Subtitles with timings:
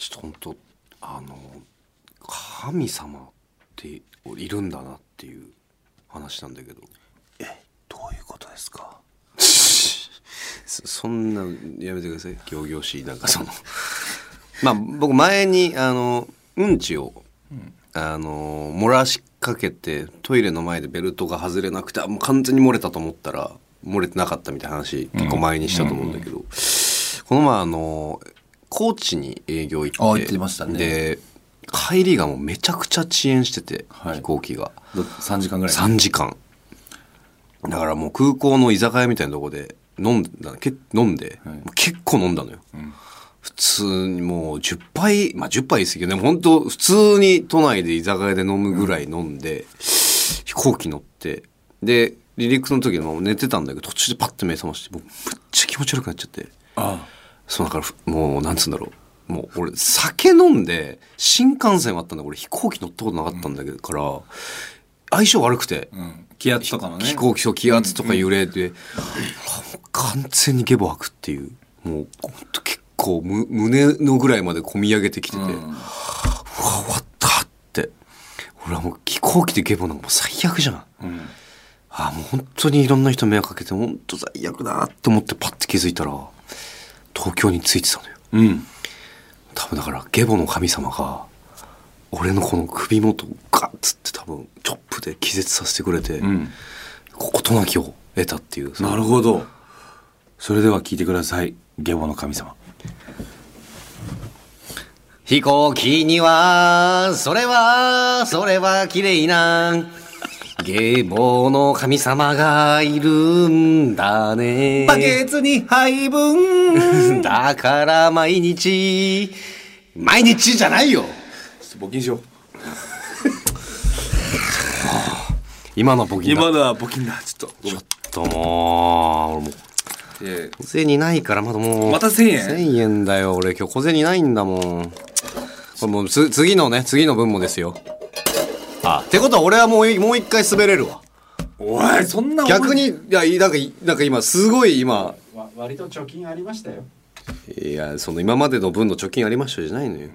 [0.00, 0.56] ちょっと本当
[1.02, 1.36] あの
[2.62, 3.22] 神様っ
[3.76, 5.44] ているんだなっていう
[6.08, 6.80] 話なんだけど。
[7.88, 8.98] どういうことですか？
[9.36, 11.42] そそんな
[11.84, 12.38] やめてください。
[12.50, 13.46] 仰々しいなんかその。
[14.62, 16.26] まあ僕前にあの
[16.56, 17.22] うんちを、
[17.92, 23.50] あの漏らしかけてトイレの前でベルトが外れなくてあもう完全に漏れたと思ったら
[23.84, 26.44] 漏れてなかったみたいな話結構前にしたと思うんだけど、
[27.26, 28.20] この前あの
[28.70, 30.78] 高知に営業行ってあ行ってましたね。
[30.78, 31.18] で
[31.70, 34.16] 帰りがもうめちゃくちゃ遅延してて、はい。
[34.16, 34.72] 飛行機が。
[34.94, 36.36] ど3時間ぐらい？3時間。
[37.62, 41.54] だからもう空港の居酒屋みたいなとこで飲んだけ飲んで、はい。
[41.56, 42.58] もう結構飲んだのよ、
[43.40, 51.42] 普通にもう10杯まあ10杯言い過ぎよね本当普通に都内で居酒屋で飲むぐらい飲んで、飛行機乗って
[51.82, 55.12] で離陸の時もう寝てたんだけど途中でパッと目覚ましてもうむっ
[55.50, 56.48] ちゃ気持ち悪くなっちゃって。
[56.76, 57.06] あ
[57.50, 58.92] そうだからふもうなんつうんだろ
[59.28, 59.32] う。
[59.32, 64.20] もう俺酒飲んで新幹線はあったんだ俺飛行機乗ったことなかったんだけど、から
[65.10, 66.26] 相性悪くて、あうん。
[66.38, 67.04] 気圧とかのね。
[67.04, 71.50] 飛行機と気圧とか揺れで、あもう完全にゲボ吐くっていう。
[71.82, 77.90] もうほんと結構む胸のぐらいまで込み上げてきてて、うわ終わったって。
[78.64, 81.20] 俺はもう飛行機でゲボなんかもう最悪じゃん、うん。
[81.90, 86.12] あもう本当にいろんな人迷惑かけて本当最悪だって思ってパッて気づいたら
[87.14, 88.16] 東京に着いてたのよ。
[88.32, 88.66] うん。
[89.54, 91.24] 多分だからゲボの神様が
[92.12, 96.48] 俺のこの首元をガッつって多分チョップで気絶させてくれて、うん。
[97.12, 99.44] 事なきを得たっていうなるほど。
[100.38, 101.54] それでは聞いてください。
[101.78, 102.54] ゲボの神様。
[105.24, 109.86] 飛行機にはそれはそれは綺麗な
[110.62, 113.10] ゲボの神様がいる
[113.48, 114.86] んだね。
[114.86, 117.22] バケツに配分。
[117.22, 119.32] だから毎日。
[119.96, 121.04] 毎日じゃないよ。
[121.78, 122.20] 募金しよう。
[125.76, 126.42] 今の募金だ。
[126.42, 127.20] 今のは募金だ。
[127.24, 127.68] ちょっと。
[127.68, 129.36] ちょっともう。
[129.36, 129.52] 俺もう
[130.22, 131.92] え小銭ないからまだもう。
[131.92, 133.54] また1000円？1000円だよ俺。
[133.54, 134.92] 今日小銭ないんだもん。
[135.80, 137.74] これもうつ次のね次の分もですよ
[138.82, 139.04] あ。
[139.06, 141.00] ってことは俺はもうもう一回滑れるわ。
[141.58, 145.14] おいそんな逆にいやいなんかいなんか今すごい今。
[145.34, 146.84] わ割と貯金ありましたよ。
[147.62, 150.08] いやその今までの分の貯金ありましたじゃないのよ。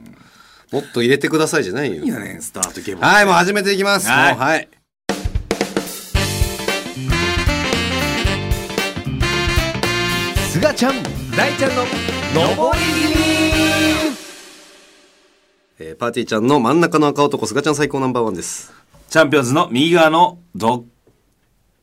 [0.71, 2.03] もっと入れてくださいじゃないよ。
[2.03, 4.09] いいよねスタートゲボはいもう始めていきます。
[4.09, 4.35] はい。
[4.35, 4.67] はい。
[10.49, 10.93] すがちゃん
[11.37, 11.83] 大ちゃんの
[12.33, 13.44] 上り
[15.79, 18.73] えーパーティーちゃんの真ん中の赤男すがちゃん最高ナンバーワンです。
[19.09, 20.85] チャンピオンズの右側のど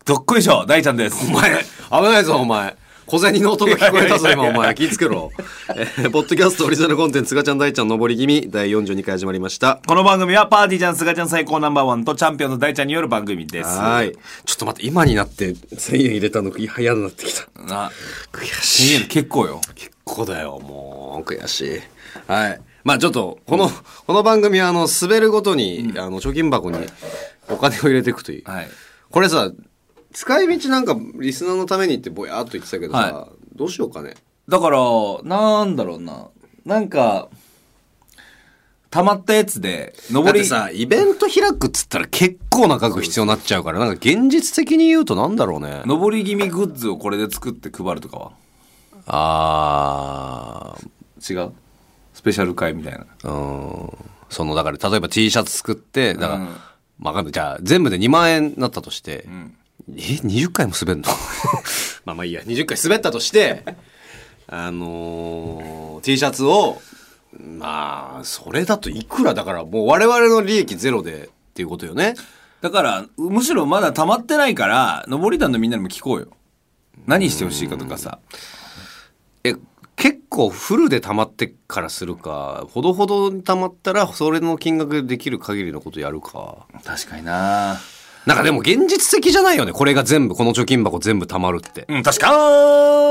[0.06, 1.30] どっこいしょ大ちゃんです。
[1.30, 2.74] お前危ないぞお前。
[3.04, 4.74] 小銭の音が聞こえたぞ今お前。
[4.74, 5.30] 気ぃつけろ、
[5.76, 9.82] えーポッドキャストオリジナルコンテンツすがちゃん大ちゃん上り気味第42回始まりました。
[9.86, 13.68] この番組はパーティーちゃんすがちゃん最高ナンバーワンとチャンピオンの大ちゃんによる番組です。
[13.78, 14.12] はい。
[14.46, 17.46] ちょっと待って今になって1000円入れたの嫌になってきた。
[17.62, 17.90] な
[18.32, 18.94] 悔1000しい。
[19.02, 19.60] 円結構よ。
[19.74, 21.28] 結構だよもう。
[21.28, 21.80] 悔しい。
[22.26, 23.68] はいまあちょっとこの、
[24.06, 26.78] この番組はあの滑るごとに、あの貯金箱に
[27.48, 28.68] お金を入れていくという、はい。
[29.10, 29.52] これさ
[30.12, 34.14] 使い道なんかリスナーのためにってぼやっと言ってたけどさ、はどうしようかね。
[34.48, 34.78] だから
[35.22, 36.28] なんだろうな。
[36.64, 37.28] なんか
[38.90, 45.82] 溜まったやつでだ上りってさイベント開くっつったら結構な額必要になっちゃうからなんか現実的に言うとなんだろうね。
[45.86, 48.32] 上り気味グッズをこれで作って配るとか
[49.06, 50.76] は？
[50.76, 50.78] あ
[51.30, 51.52] 違う？
[52.14, 53.06] スペシャル会みたいな。
[53.22, 53.98] ーうん。
[54.28, 56.56] そのだから例えば T シャツ作ってだから、うん
[56.98, 57.32] まあわかんない。
[57.32, 59.54] じゃあ全部で2万円になったとして、ん。
[59.90, 61.08] え20回も滑んの？
[62.04, 62.42] まあまあいいや。
[62.42, 63.64] 20回滑ったとして
[64.46, 66.80] あのー T シャツを
[67.38, 72.14] まあそれだといくらだからもう我々の利益ゼロでっていうことよね。
[72.60, 76.28] だからむしろまだ溜まってないから上り団のみんなにも聞こうよ。
[77.06, 78.18] 何してほしいかとかさ。
[79.44, 79.54] え
[79.96, 86.66] 結構フルで貯まってからするかほどほどに貯まったらそれの金額でできる限りのことやるか。
[86.84, 87.78] 確かにな。
[88.24, 89.72] なんかでも現実的じゃないよね。
[89.72, 91.84] これが全部この貯金箱全部貯まるって。
[91.88, 92.30] うん確か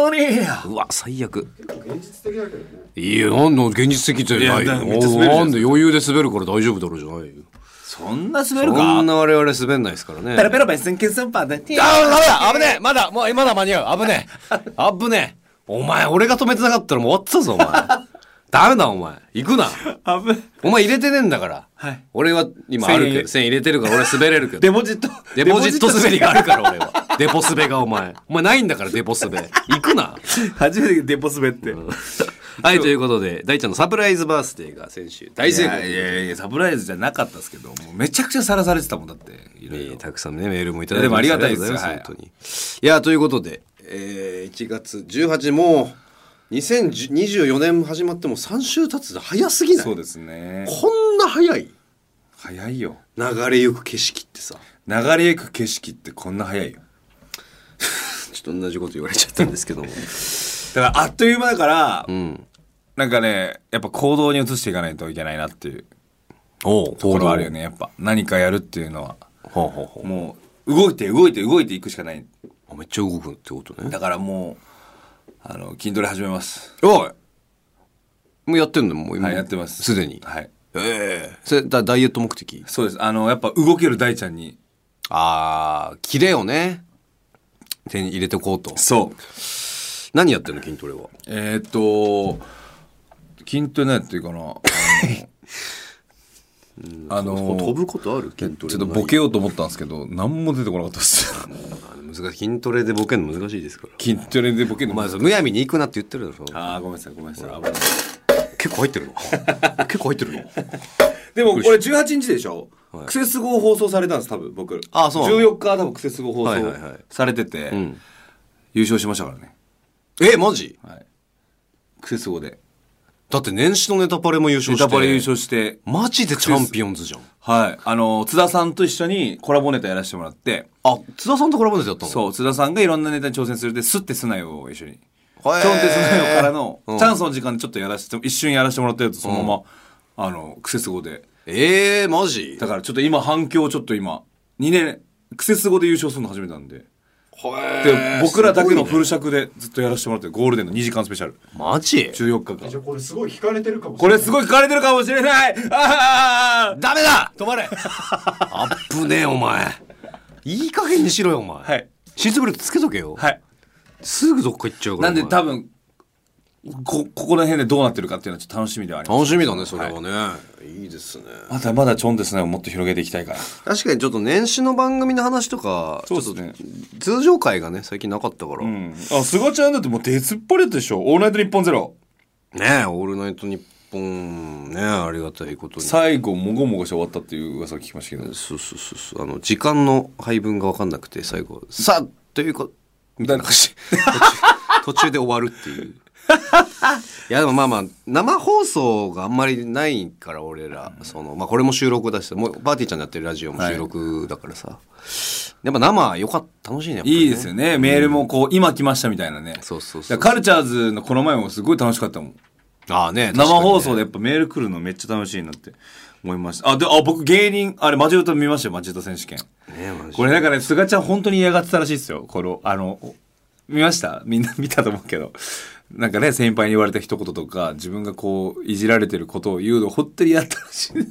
[0.10, 0.40] に。
[0.66, 1.48] うわ最悪。
[1.60, 2.64] 現実的だけどね。
[2.96, 4.48] いやなんの現実的じゃない。
[4.48, 5.38] よいやだめっちゃ滑るじゃん。
[5.38, 7.44] なんで余裕で滑るから大丈夫だろうじゃないよ。
[7.84, 8.78] そんな滑るか？
[8.80, 10.36] そんな我々滑んないですからね。
[10.36, 11.56] ペラペラベスンケンスンパーで。
[11.80, 14.00] あダメだ危ねえまだもうまだ間に合う。
[14.00, 14.58] 危ねえ
[15.00, 17.68] 危ねえお前俺が止めてなかったらもう終わってたぞお前。
[18.52, 19.14] ダメだお前。
[19.34, 19.70] 行くな。
[20.04, 22.04] あぶお前入れてねえんだから、はい。
[22.14, 24.60] 俺は今あるけど1000入れてるから俺滑れるけど。
[24.60, 25.10] デポジット。
[25.36, 26.92] デポジット滑りがあるから俺は。
[27.18, 28.14] デポ滑がお前。
[28.28, 29.50] お前ないんだからデポ滑。
[29.70, 30.16] 行くな。
[30.58, 31.74] 初めてデポ滑って。
[32.62, 35.80] はい、ということで、大ちゃんのサプライズバースデーが先週大成功。
[35.80, 39.94] いやいやいやサプライズじゃなかったですけどもうめちゃくちゃさらされてたもんだっていろいろ。
[39.94, 42.32] えーたくさんね、メールもいただいてでもありがたいですはい本当に。
[42.82, 43.62] いや、ということで、
[43.94, 45.94] えー、1月18、も
[46.50, 49.84] う、2024年始まっても3週経つの早すぎない？
[49.84, 50.66] そうですね。
[50.68, 51.70] こんな早い？
[52.38, 52.98] 早いよ。
[53.18, 54.56] 流れゆく景色ってさ、
[54.88, 56.80] 流れゆく景色ってこんな早いよ。
[58.32, 59.88] ちょっと同じこと言われちゃったんですけども。
[59.88, 59.94] だ
[60.92, 62.48] からあっという間だから、うん。
[62.96, 65.86] なんかねやっぱ行動に移していかないといけないなっていう
[66.64, 67.62] ところはあるよね。
[67.62, 69.16] やっぱ何かやるっていうのは。
[69.44, 70.08] ほうほうほう。
[70.08, 72.26] もう動いて動いて動いていくしかない。
[72.61, 73.90] あめっちゃ動くってことね。
[73.90, 76.76] だからもうあの筋トレ始めます。
[76.84, 77.10] おい。
[78.46, 78.96] もうやってんの？
[78.96, 79.28] もう今？
[79.28, 79.84] はいやってます。
[79.84, 80.22] すでに？
[80.24, 80.50] はい。
[80.76, 81.38] ええ。
[81.44, 82.64] それだダイエット目的？
[82.68, 83.02] そうです。
[83.02, 84.58] あのやっぱ動ける大ちゃんに。
[85.10, 86.84] ああ、キレをね、
[87.90, 88.78] 手に入れておこうと。
[88.78, 89.16] そう。
[90.14, 90.64] 何やってんの？
[90.64, 91.10] 筋トレは？
[91.28, 92.40] えー、っと
[93.46, 94.56] 筋トレなっていうかな。
[97.10, 98.32] あのあの飛ぶことある？
[98.32, 101.32] ちょっとボケようと思ったんですけど何も出てこなかったです
[102.14, 102.38] 難しい。
[102.48, 103.94] 筋トレでボケるの難しいですから。
[104.00, 104.94] 筋トレでボケるの？
[104.94, 106.46] お前さ、むやみに行くなって言ってるだろ。
[106.54, 107.50] ああごめんなさいごめんなさい。
[107.56, 107.72] 危ない。
[108.58, 109.14] 結構入ってるの？
[109.88, 110.44] 結構入ってるの？
[111.36, 112.70] でもこれ18日でしょ、
[113.06, 114.80] クセスゴ放送されたんです多分僕。
[114.92, 117.00] あそうなの？14日多分クセスゴ放送はいはいはい。
[117.10, 117.98] されてて、ん。
[118.74, 119.56] 優勝しましたからね。
[120.22, 120.78] え、マジ？
[120.86, 121.06] はい。
[122.02, 122.60] クセスゴで
[123.32, 124.84] だって年始のネタパレも優勝して。
[124.84, 125.80] ネタパレ優勝して。
[125.86, 127.22] マジでチャンピオンズじゃん。
[127.40, 127.78] はい。
[127.84, 130.68] あの津田さんと一緒にコラボネタやらせてもらって。
[130.84, 132.12] あ、津田さんとコラボネタやったの？
[132.12, 135.00] そう津田さんがいろんなネタに挑戦するで「すってすなよ」を一緒に。
[135.44, 137.00] ちょんてすなよからの、うん。
[137.00, 139.64] チャンスの時間でちょっとやらせて一瞬やらせてもらったやつそのま
[140.18, 141.24] ま、あのクセスゴで。
[141.48, 142.58] ええー、マジ？
[142.60, 144.24] だからちょっと今反響ちょっと今
[144.60, 145.02] 2年
[145.36, 146.86] クセスゴで優勝するの初めてなんで
[147.84, 151.40] で僕らだけのフル尺でずっとやらせてもらってゴールデンの2時間スペシャル。
[151.58, 152.70] マジ？14日間。
[152.70, 154.20] じゃあこれすごい聞かれてるかもしこれない。
[154.20, 155.56] れすごい聞かれてるかもしれない。
[155.72, 157.32] あダメだ！
[157.38, 157.68] 止まれ！
[157.72, 159.66] あっぶねえお前。
[160.44, 161.90] いい加減にしろよお前、はい。
[162.16, 163.42] シートベルトつけとけよ、はい。
[164.02, 165.32] すぐどっか行っちゃうからなんでお前。
[165.32, 165.70] 多分
[166.86, 169.18] こここら辺でどうなってるかっていうのはちょっと楽しみではあります。
[169.20, 170.10] 楽しみだねそれはね、
[170.64, 171.24] い、いですね。
[171.50, 173.40] まだまだちょんですねもっと広げていきたいから。
[173.66, 176.54] 確かにちょっと年始の番組の話とかそうですね。
[176.56, 178.94] ちょっと通常回がね最近なかったから、うん。
[179.12, 181.96] あ菅ちゃんだってもう出ずっぱりでしょ「オールナイトニッポンゼロ。
[182.54, 183.62] ねえ「オールナイトニッ
[183.92, 185.82] ポン」ねありがたいことに。
[185.82, 188.34] 最後もごもごして終わったっていう噂を聞きましたけど。
[188.36, 189.24] そうそうそうそう。
[189.24, 192.72] あの時間の配分が分かんなくて最後さあということ
[193.18, 193.72] みたいな感じ。
[194.86, 195.96] 途中で終わるっていう
[197.30, 204.80] いやでもまあまあ生放送があんまりないから俺らそのまあこれも収録だしもうパーティーちゃんのやってるラジオも収録だからさ、
[205.64, 207.22] やっぱ生よかった楽しいねやっぱりね。
[207.24, 207.78] いいですよね。
[207.78, 209.56] メールもこう今来ましたみたいなね。
[209.62, 212.36] そうそうそうカルチャーズのこの前もすごい楽しかったもん。
[212.90, 215.72] ああね生放送でやっぱメール来るのめっちゃ楽しいなって
[216.24, 216.70] 思いました。
[216.70, 219.38] あであ僕芸人あれマジ歌見ましたよマジ歌選手権。
[220.14, 222.26] これなんかね菅ちゃん本当に嫌がってたらしいですよ。
[222.28, 223.00] このあの
[223.70, 224.22] 見ました？
[224.26, 225.32] みんな見たと思うけど
[225.96, 230.94] なんかね先輩に言われた一言とか自分がこういじられてることを言うの本当に嫌だったらしい。
[230.94, 231.06] 本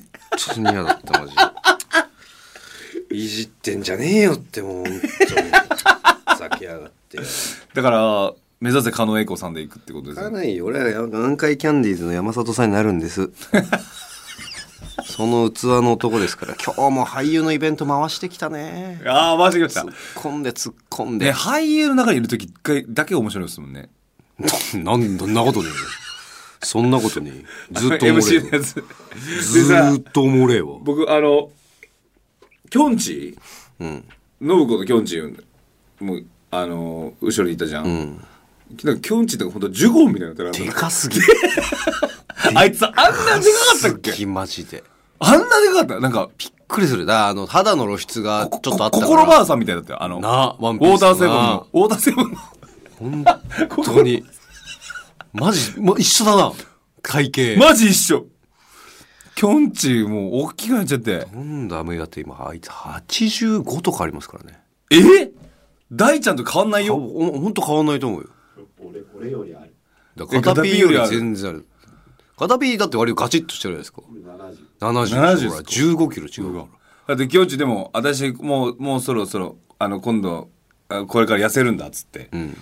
[0.55, 1.41] 当に嫌だったマジで。
[3.17, 5.01] いじってんじゃねえよってもう本当に。
[6.37, 7.19] ふざけやがって。
[7.75, 10.25] だから目指せ狩野英孝さんで行くってことですよ。
[10.25, 13.31] かないよ俺は南海キャンディーズの山里さんになるんです。
[15.05, 16.55] その器の男ですから。
[16.55, 19.01] 今日も俳優のイベント回してきたね。
[19.07, 19.81] ああ回してきました。
[19.81, 23.89] 突っ込んで突っ込んねで、俳優の中にいる時一回だけ面白いですもんね
[24.85, 25.77] なんどんなことねえよ
[26.63, 27.45] そんなことねえ
[27.79, 28.75] ずっとおもれえ MC のわやつ。
[28.75, 28.83] で
[29.41, 31.51] ずさーっとおもれえわ僕あの
[32.71, 33.37] きょんち？
[33.81, 34.05] うん。
[34.41, 35.21] 信子ときょんち
[36.01, 38.25] もうあの後ろにいたじゃん、うん。
[38.85, 41.19] なんかきょんちって本当ジュゴンみたいになってでるかすぎ。
[42.55, 43.39] あいつあんなでかか
[43.79, 44.13] ったっけ？
[44.13, 44.85] すぎマジで。
[45.19, 46.01] あんなでかかった？
[46.01, 47.07] なんかびっくりする。
[47.07, 49.07] だあの肌の露出がちょっとあったから。
[49.09, 51.01] 心ばあさんみたいだったよあのなワンウピースの。
[51.01, 51.67] ォーターセブンの。
[51.73, 52.39] ウォーターセブンの
[53.01, 53.25] 本
[53.85, 54.25] 当に。
[55.33, 56.53] マジ、ま、一緒だな。
[57.03, 58.27] 体型マジ一緒。
[59.35, 61.27] きょんちもう大きくなっちゃって。
[61.33, 64.61] なんだめだって今あいつ85とかありますからね。
[64.91, 65.31] え？
[65.91, 66.97] 大ちゃんと変わんないよ。
[66.97, 68.29] ほほんと変わんないと思うよ。
[68.79, 69.75] 俺俺よりある。
[70.17, 71.67] だから片 P より全然ある。
[72.37, 74.73] 片 P だって割とガチッとしてるじゃないですか。
[74.81, 76.59] 70 70 70ほら15キロ違うか
[77.09, 77.15] ら。
[77.15, 80.51] だってきょんちでも私もうもうそろそろあの今度
[80.89, 82.57] あこれから痩せるんだっつって、ん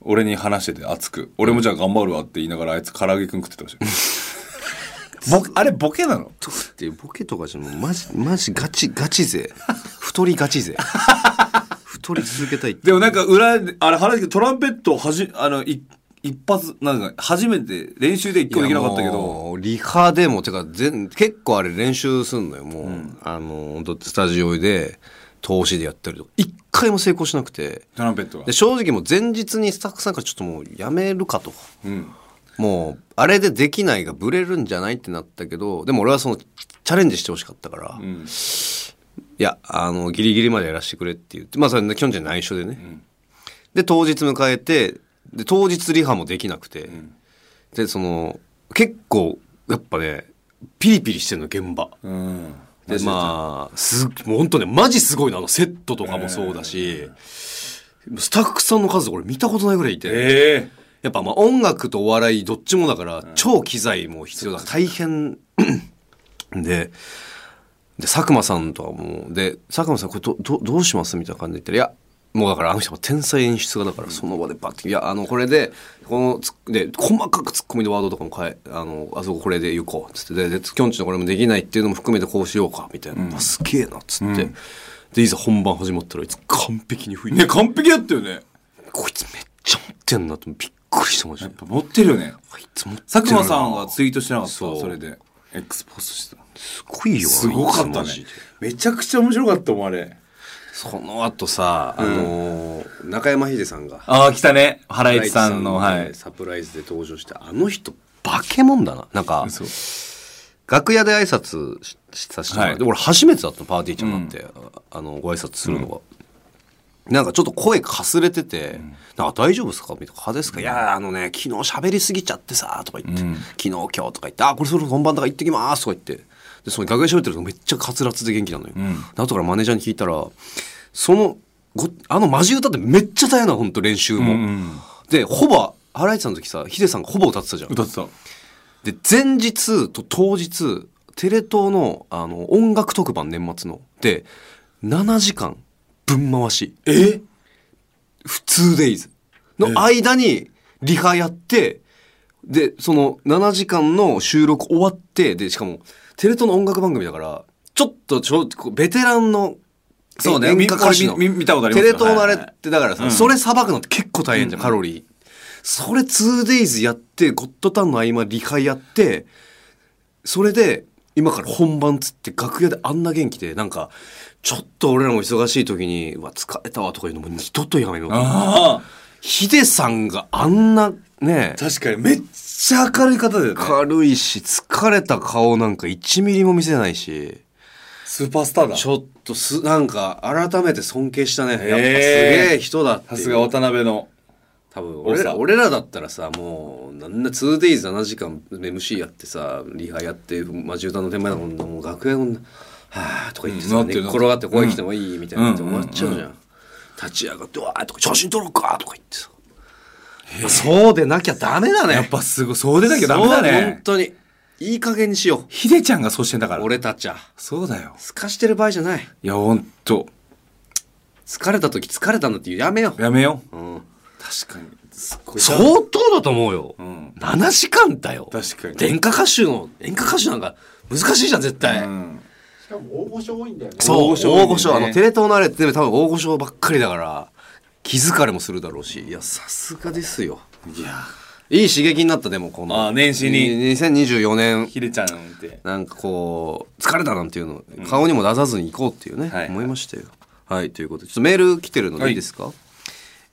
[0.00, 6.30] 俺に話してて熱く俺もじゃあ頑張るわって言いながらあいつ唐揚げくん食ってましたよボ あれボケなの？
[6.38, 9.50] とってボケとかじゃもうマジマジガチガチ勢。
[9.98, 10.76] 太りガチ勢。
[11.84, 15.82] 太り続けたいってでもなんか裏であれ原宿トランペットをはじあのい
[16.22, 19.12] 一発なんか初めて練習で一個できなかったけど。
[19.14, 24.98] もうリハでもてか全結構あれ練習すんのよもう、あの本当スタジオで
[25.46, 26.30] 投資でやったりとか。
[26.36, 27.82] 一回も成功しなくて。
[27.94, 28.46] トランペットが。
[28.46, 31.52] で正直もう前日にスタッフさんからちょっともうやめるかと
[31.84, 32.10] うん。
[32.58, 38.26] もうあれでできないがブレるんじゃないってなったけどでも俺はそのチャレンジしてほしかったから、いうん。
[39.38, 41.58] やあのギリギリまでやらせてくれって言って。
[41.60, 42.98] まあそれねきょんちゃ内緒でね、
[43.72, 44.94] で当日迎えて
[45.32, 46.90] で当日リハもできなくて、
[47.72, 48.40] でその
[48.74, 49.38] 結構
[49.68, 50.26] やっぱね
[50.80, 51.90] ピリピリしてんの現場。
[52.02, 52.54] うん
[52.86, 60.86] でまあすもう本当ねマジすごいのあのセットとかもそうだし、スタッフさんの数俺見たことないぐらいいて、ええ。
[61.02, 64.70] やっぱまあ音楽とお笑いどっちもだから超機材も必要だから。
[64.70, 65.38] 大変。
[66.52, 66.90] で
[67.98, 71.92] で佐久間さんとかもで佐久間さんこれどどどうしますみたいな感じで言ったら「いや
[72.36, 75.72] もうだからあの人も天才演出家だからその場でバッて「いやあのこれで
[76.04, 84.50] このつで細かくツッコミのワードとかも変えあのあそここれで言こう」っつってでできょんちのこれもできないっていうのも含めてこうしようかみたいな「あすげえな」っつって、
[85.14, 88.40] でいざ本番始まったらあいつ完璧に吹いて、ね完璧だったよね。
[88.92, 92.34] こいつめっちゃ持ってんなとびっくりしてましたやっぱ持ってるよね。
[92.52, 93.12] あいつ持ってるな。
[93.12, 94.80] 佐久間さんはツイートしてなかったそう。
[94.80, 95.18] それで。
[95.54, 96.42] エクスポストしてた。
[96.54, 98.08] すごいよすごかったね。
[98.60, 100.16] めちゃくちゃ面白かったもんあれ
[100.76, 104.82] その後さ、あのー中山秀さんがああ来たね。
[104.90, 106.14] ハライチさんのはい。
[106.14, 109.08] サプライズで登場してあの人化け物だな。
[109.14, 109.66] なんかそう
[110.68, 112.90] 楽屋で挨拶ししさせてもらって、はい。
[112.90, 114.46] 俺初めてだったのパーティーちゃんになって、
[114.90, 115.98] あのご挨拶するのが、
[117.06, 118.80] なんかちょっと声かすれてて
[119.16, 120.92] 「なんか大丈夫ですか?」みたいな「派ですか?」いや。
[120.94, 123.34] あのね昨日喋りすぎちゃってさ」とか言って、うん。
[123.36, 126.26] 昨日今日」とか言って「あこれそろ本番だから行ってきます」とか言って
[126.66, 128.96] でその楽屋喋ってるのめっちゃカツラツで元気なのよ、ん。
[129.14, 130.26] で後からマネージャーに聞いたら
[130.92, 131.38] その
[131.76, 134.70] ごあのマジ歌ってめっちゃ大変なの本当練習も、うんうん
[135.08, 137.70] でほぼハライチさんの時さヒデさんがほぼ歌ってたじゃん。
[137.70, 138.06] 歌ってた。
[138.82, 143.80] で前日と当日テレ東のあの音楽特番年末の。
[144.00, 144.24] で
[144.84, 145.56] 7時間
[146.04, 146.74] 分回し。
[146.86, 147.20] え？
[148.26, 149.10] 普通デイズ
[149.60, 150.50] の間に
[150.82, 151.80] リハやって
[152.44, 155.78] でその7時間の収録終わってでしかも
[156.16, 157.44] テレ東の音楽番組だから
[157.74, 159.56] ちょっとちょベテランの
[160.18, 160.48] そうね。
[160.48, 161.16] 演歌歌手の。
[161.16, 163.10] 見たことありますよテレ東のあれってだからさ、うん。
[163.10, 165.04] それさばくのって結構大変じゃん、カロリー。
[165.62, 169.26] それ 2days やって、ゴッドタンの合間リハやって、
[170.24, 170.84] それで、
[171.16, 173.90] 今から本番つって楽屋であんな元気で、なんか、
[174.42, 178.14] ちょっと俺らも忙しい時に、うわ、疲れたわとかいうのも二度とやめようと。
[178.14, 178.82] ああ
[179.20, 183.54] ヒデさんがあんな、ね、確かにめっちゃ明るい方だよね。
[183.54, 187.40] 軽いし、疲れた顔なんか1ミリも見せないし、
[188.04, 188.76] スーパースターだ。
[188.76, 191.52] ちょっとす、なんか改めて尊敬したね。
[191.52, 193.08] やっぱすげえ人だって。
[193.10, 194.08] さすが渡辺の。
[194.76, 202.34] 多分俺ら俺らだったらさもうなんな 2days7 時間 MC やってさリハやってマジ歌の手前だもんなもう楽屋の
[202.90, 206.34] はあとか言ってさ、うんなってる寝っ転がって声来てもいいみたいなってうん終わっちゃうじゃん、
[206.96, 209.30] 立ち上がって「わー」とか「写真撮ろうか」とか言ってさ
[210.48, 211.94] そうでなきゃダメだね。
[211.94, 214.12] やっぱすごいそうでなきゃダメだそう本ね当に
[214.58, 216.64] いい加減にしよヒデちゃんがそうしてんだかうら。
[216.64, 217.16] 俺たちは。
[217.36, 217.94] そうだよ。
[217.98, 219.08] すかしてる場合じゃない。
[219.22, 220.06] いやほんと。
[221.26, 223.56] 疲れた時疲れたんだっていうやめよやめよう。
[223.56, 223.82] う、うん、
[224.18, 224.68] 確かに。
[224.92, 225.40] すっごい。
[225.40, 227.12] 相当だと思うよ、ん。
[227.18, 228.28] 7時間だよ。
[228.32, 228.90] 確かに。
[228.90, 230.54] 演歌歌手の演歌歌手なんか
[230.90, 232.20] 難しいじゃん絶対、うん。
[232.64, 233.76] しかも大御所多いんだよね。
[233.80, 234.74] そう大御所。
[234.76, 237.28] あのテレ東のあれって多分大御所ばっかりだから
[237.86, 240.40] 気疲れもするだろうしいやさすがですよ。
[240.66, 241.04] いや。
[241.48, 242.88] いい刺激になったでもこの。
[242.88, 243.48] あ年始に。
[243.76, 245.08] 2024年ヒデちゃんっ
[245.40, 245.60] て。
[245.62, 249.48] なんかこう疲れたなんていうの、顔にも出さずに行こうっていうね、はい。
[249.48, 250.02] 思いましたよ。
[250.46, 251.08] はいということで。
[251.08, 252.52] ちょっとメール来てるのでいいですか、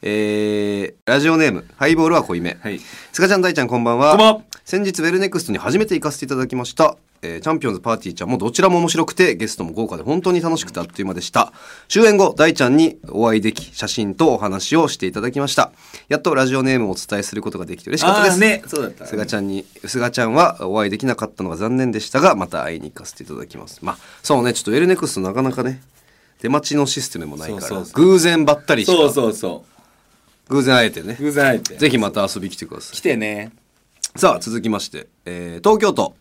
[0.04, 2.80] えー、ラジオネームハイボールは濃いめ、はい。
[3.12, 4.12] すがちゃん大ちゃんこんばんは。
[4.12, 4.42] こんばんは。
[4.66, 11.54] 先日ウェルネクストに初めて行かせていただきました、えーチャンピオンズパーティーちゃんもどちらも面白くてゲストも豪華で本当に楽しくてあっという間でした。
[11.88, 15.72] 終演後大ちゃんにお会いでき写真とお話をしていただきました。
[16.10, 18.40] やっとラジオネームをお伝えすることができて嬉しかったです。
[18.40, 23.80] ねそうだったすがちゃんにすがちゃんはお会いできなかったのが残念でしたがまた会いに行かせていただきます。
[23.82, 25.82] まあそうねちょっとウェルネクストなかなかね
[26.42, 29.64] 出待ちのシステムもないから偶然ばったりそうそうそ
[30.50, 31.16] 偶然会えてね。
[31.20, 31.76] う偶然会えて。
[31.76, 32.98] ぜひまた遊び来てください。
[32.98, 33.52] 来てね。
[34.16, 36.16] さあ続きまして、えー東京都、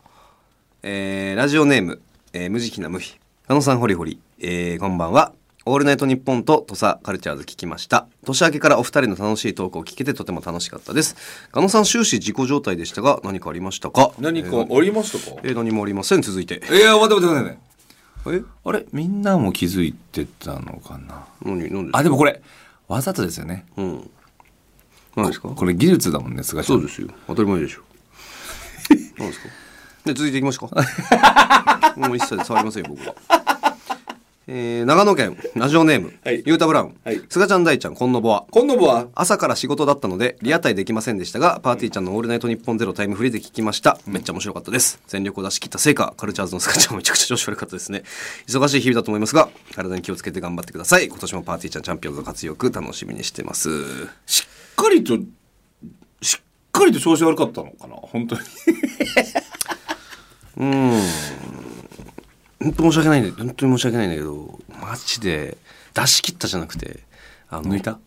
[0.85, 2.01] えーラジオネーム、
[2.33, 3.17] えー無慈悲な無比。
[3.47, 5.33] 加野さんホリホリ、えーこんばんは。
[5.65, 8.09] オールナイトニッポンと土佐カルチャーズ聞きました。
[8.25, 11.15] 年明けからお二人の楽しいトークを聞けてとても楽しかったです。
[11.53, 14.11] 加野さん終始自己状態でしたが何かありましたか？
[14.19, 15.41] 何かえーありましたか？
[15.45, 16.61] えー何もありません続いて。
[16.69, 18.39] いや待って待って待って。
[18.39, 18.43] え？
[18.65, 18.87] あれ？
[18.93, 21.27] みんなも気づいてたのかな？
[21.45, 21.73] 何？
[21.73, 22.43] 何あでもこれ
[22.89, 23.67] わざとですよね。
[23.77, 24.11] うん。
[25.15, 25.49] 何ですか？
[25.51, 27.07] これ技術だもんね菅そうですよ。
[27.29, 27.83] 当たり前でしょ。
[29.17, 29.49] 何ですか？
[30.05, 30.69] で続いていきますか
[31.97, 33.15] もう一切触りませんよ僕は。
[34.49, 36.43] えー、長野県ラジオネーム、はい。
[36.45, 37.23] ゆうたブラウン、はい。
[37.29, 45.01] 菅ちゃん大ちゃんこんのぼは今度は朝から仕事だったのでリアタイできませんでしたがパーティーちゃんの「オールナイトニッポンゼロタイムフリーで聞きました、めっちゃ面白かったです。
[45.07, 48.03] 全力を出し切ったせいかカルチャーズのスカちゃんもめちゃくちゃ調子悪かったですね。
[48.49, 51.07] 忙しい日々だと思いますが体に気をつけて頑張ってください。
[51.07, 53.71] 今年もパーティーちゃんチャンピオンズの活躍楽しみにしてます。
[54.27, 55.17] しっかりと
[56.21, 56.41] しっ
[56.73, 58.41] かりと調子悪かったのかな本当に
[60.57, 61.01] 本
[62.77, 65.57] 当申し訳ないんだ本当に申し訳ないんだけどマジで
[65.95, 67.01] 出し切ったじゃなくて
[67.49, 67.99] あの抜いた？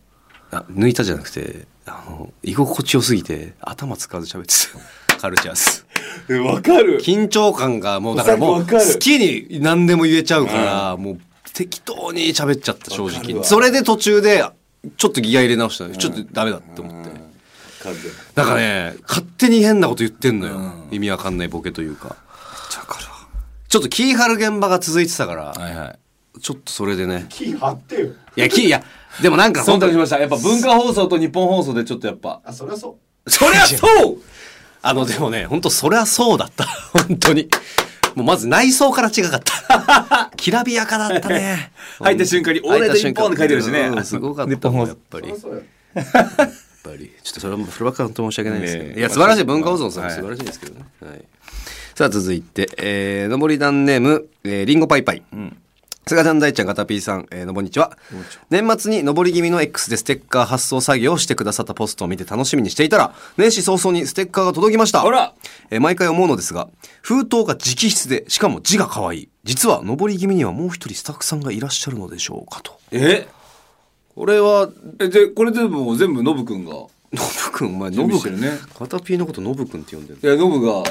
[0.52, 4.78] あ抜いたじゃなくてあの居心地よすぎて頭使わず喋ってた。
[5.16, 5.84] カルチャー
[6.28, 7.00] ズわかる？
[7.00, 11.18] 緊張感がもうだからもう好きに何でも言えちゃうから、もう
[11.54, 13.42] 適当に喋っちゃった正直。
[13.42, 14.44] それで途中で
[14.98, 17.10] ちょっとギア入れ直したのちょっとダメだって思って、
[18.34, 22.16] だからね勝手に変なこと言ってんのよ、意味わかんないボケというか
[22.76, 22.98] ちゃか
[23.68, 25.96] ちょっと気張る現場が続いてたから、はいは
[26.36, 26.40] い。
[26.40, 27.26] ちょっとそれでね。
[27.28, 28.06] 気張ってよ。
[28.36, 28.82] いや気いや。
[29.22, 30.18] でもなんか 忖度しました。
[30.18, 32.40] やっぱ文化放送と日本放送でちょっとやっぱ。
[32.44, 34.18] あ、そりゃそそりゃそう。
[34.82, 36.64] あのでもね本当そりゃそうだった。
[36.64, 37.48] 本当に。
[38.14, 40.30] もうまず内装から違かった。
[40.36, 41.72] きらびやかだったね。
[41.98, 43.80] 入った瞬間にオールナイトニッポンって書いてるしね。
[43.94, 44.50] うんすごかった。
[44.50, 44.78] 日本放送。
[44.78, 45.28] もんやっぱり。
[45.28, 45.38] やっ
[46.82, 47.12] ぱり。
[47.22, 49.44] ちょっとそれはもうフルバックは本当申し訳ないですけど、いや素晴らしい。
[49.44, 50.14] 文化放送さんはい。
[50.14, 51.24] 素晴らしいですけどね、はい、
[51.96, 55.22] さあ続いて、えー、のぼり団ネーム、えー、リンゴパイパイ、
[56.06, 57.96] 菅ちゃん大ちゃんガタピーさん、えー、のぼんにちは。
[58.50, 65.06] 年末に上り気味の X でステッカー発送作業をしてくださったポストを見て楽しみにしていたら年始早々にステッカーが届きました。
[65.06, 65.32] あら。
[65.70, 66.68] えー毎回思うのですが
[67.00, 69.28] 封筒が直筆でしかも字が可愛い。
[69.44, 72.78] 実は上り気味にはもう一人スタッフさんがいらっしゃるのでしょうかと。
[72.90, 73.26] え？
[74.14, 74.68] これは
[75.00, 76.72] えでこれでも全部ノブくんが。
[76.72, 78.50] ノブくんお前準ノブくんね。
[78.78, 80.82] ガタピーのことノブくんって呼んでるいやノブが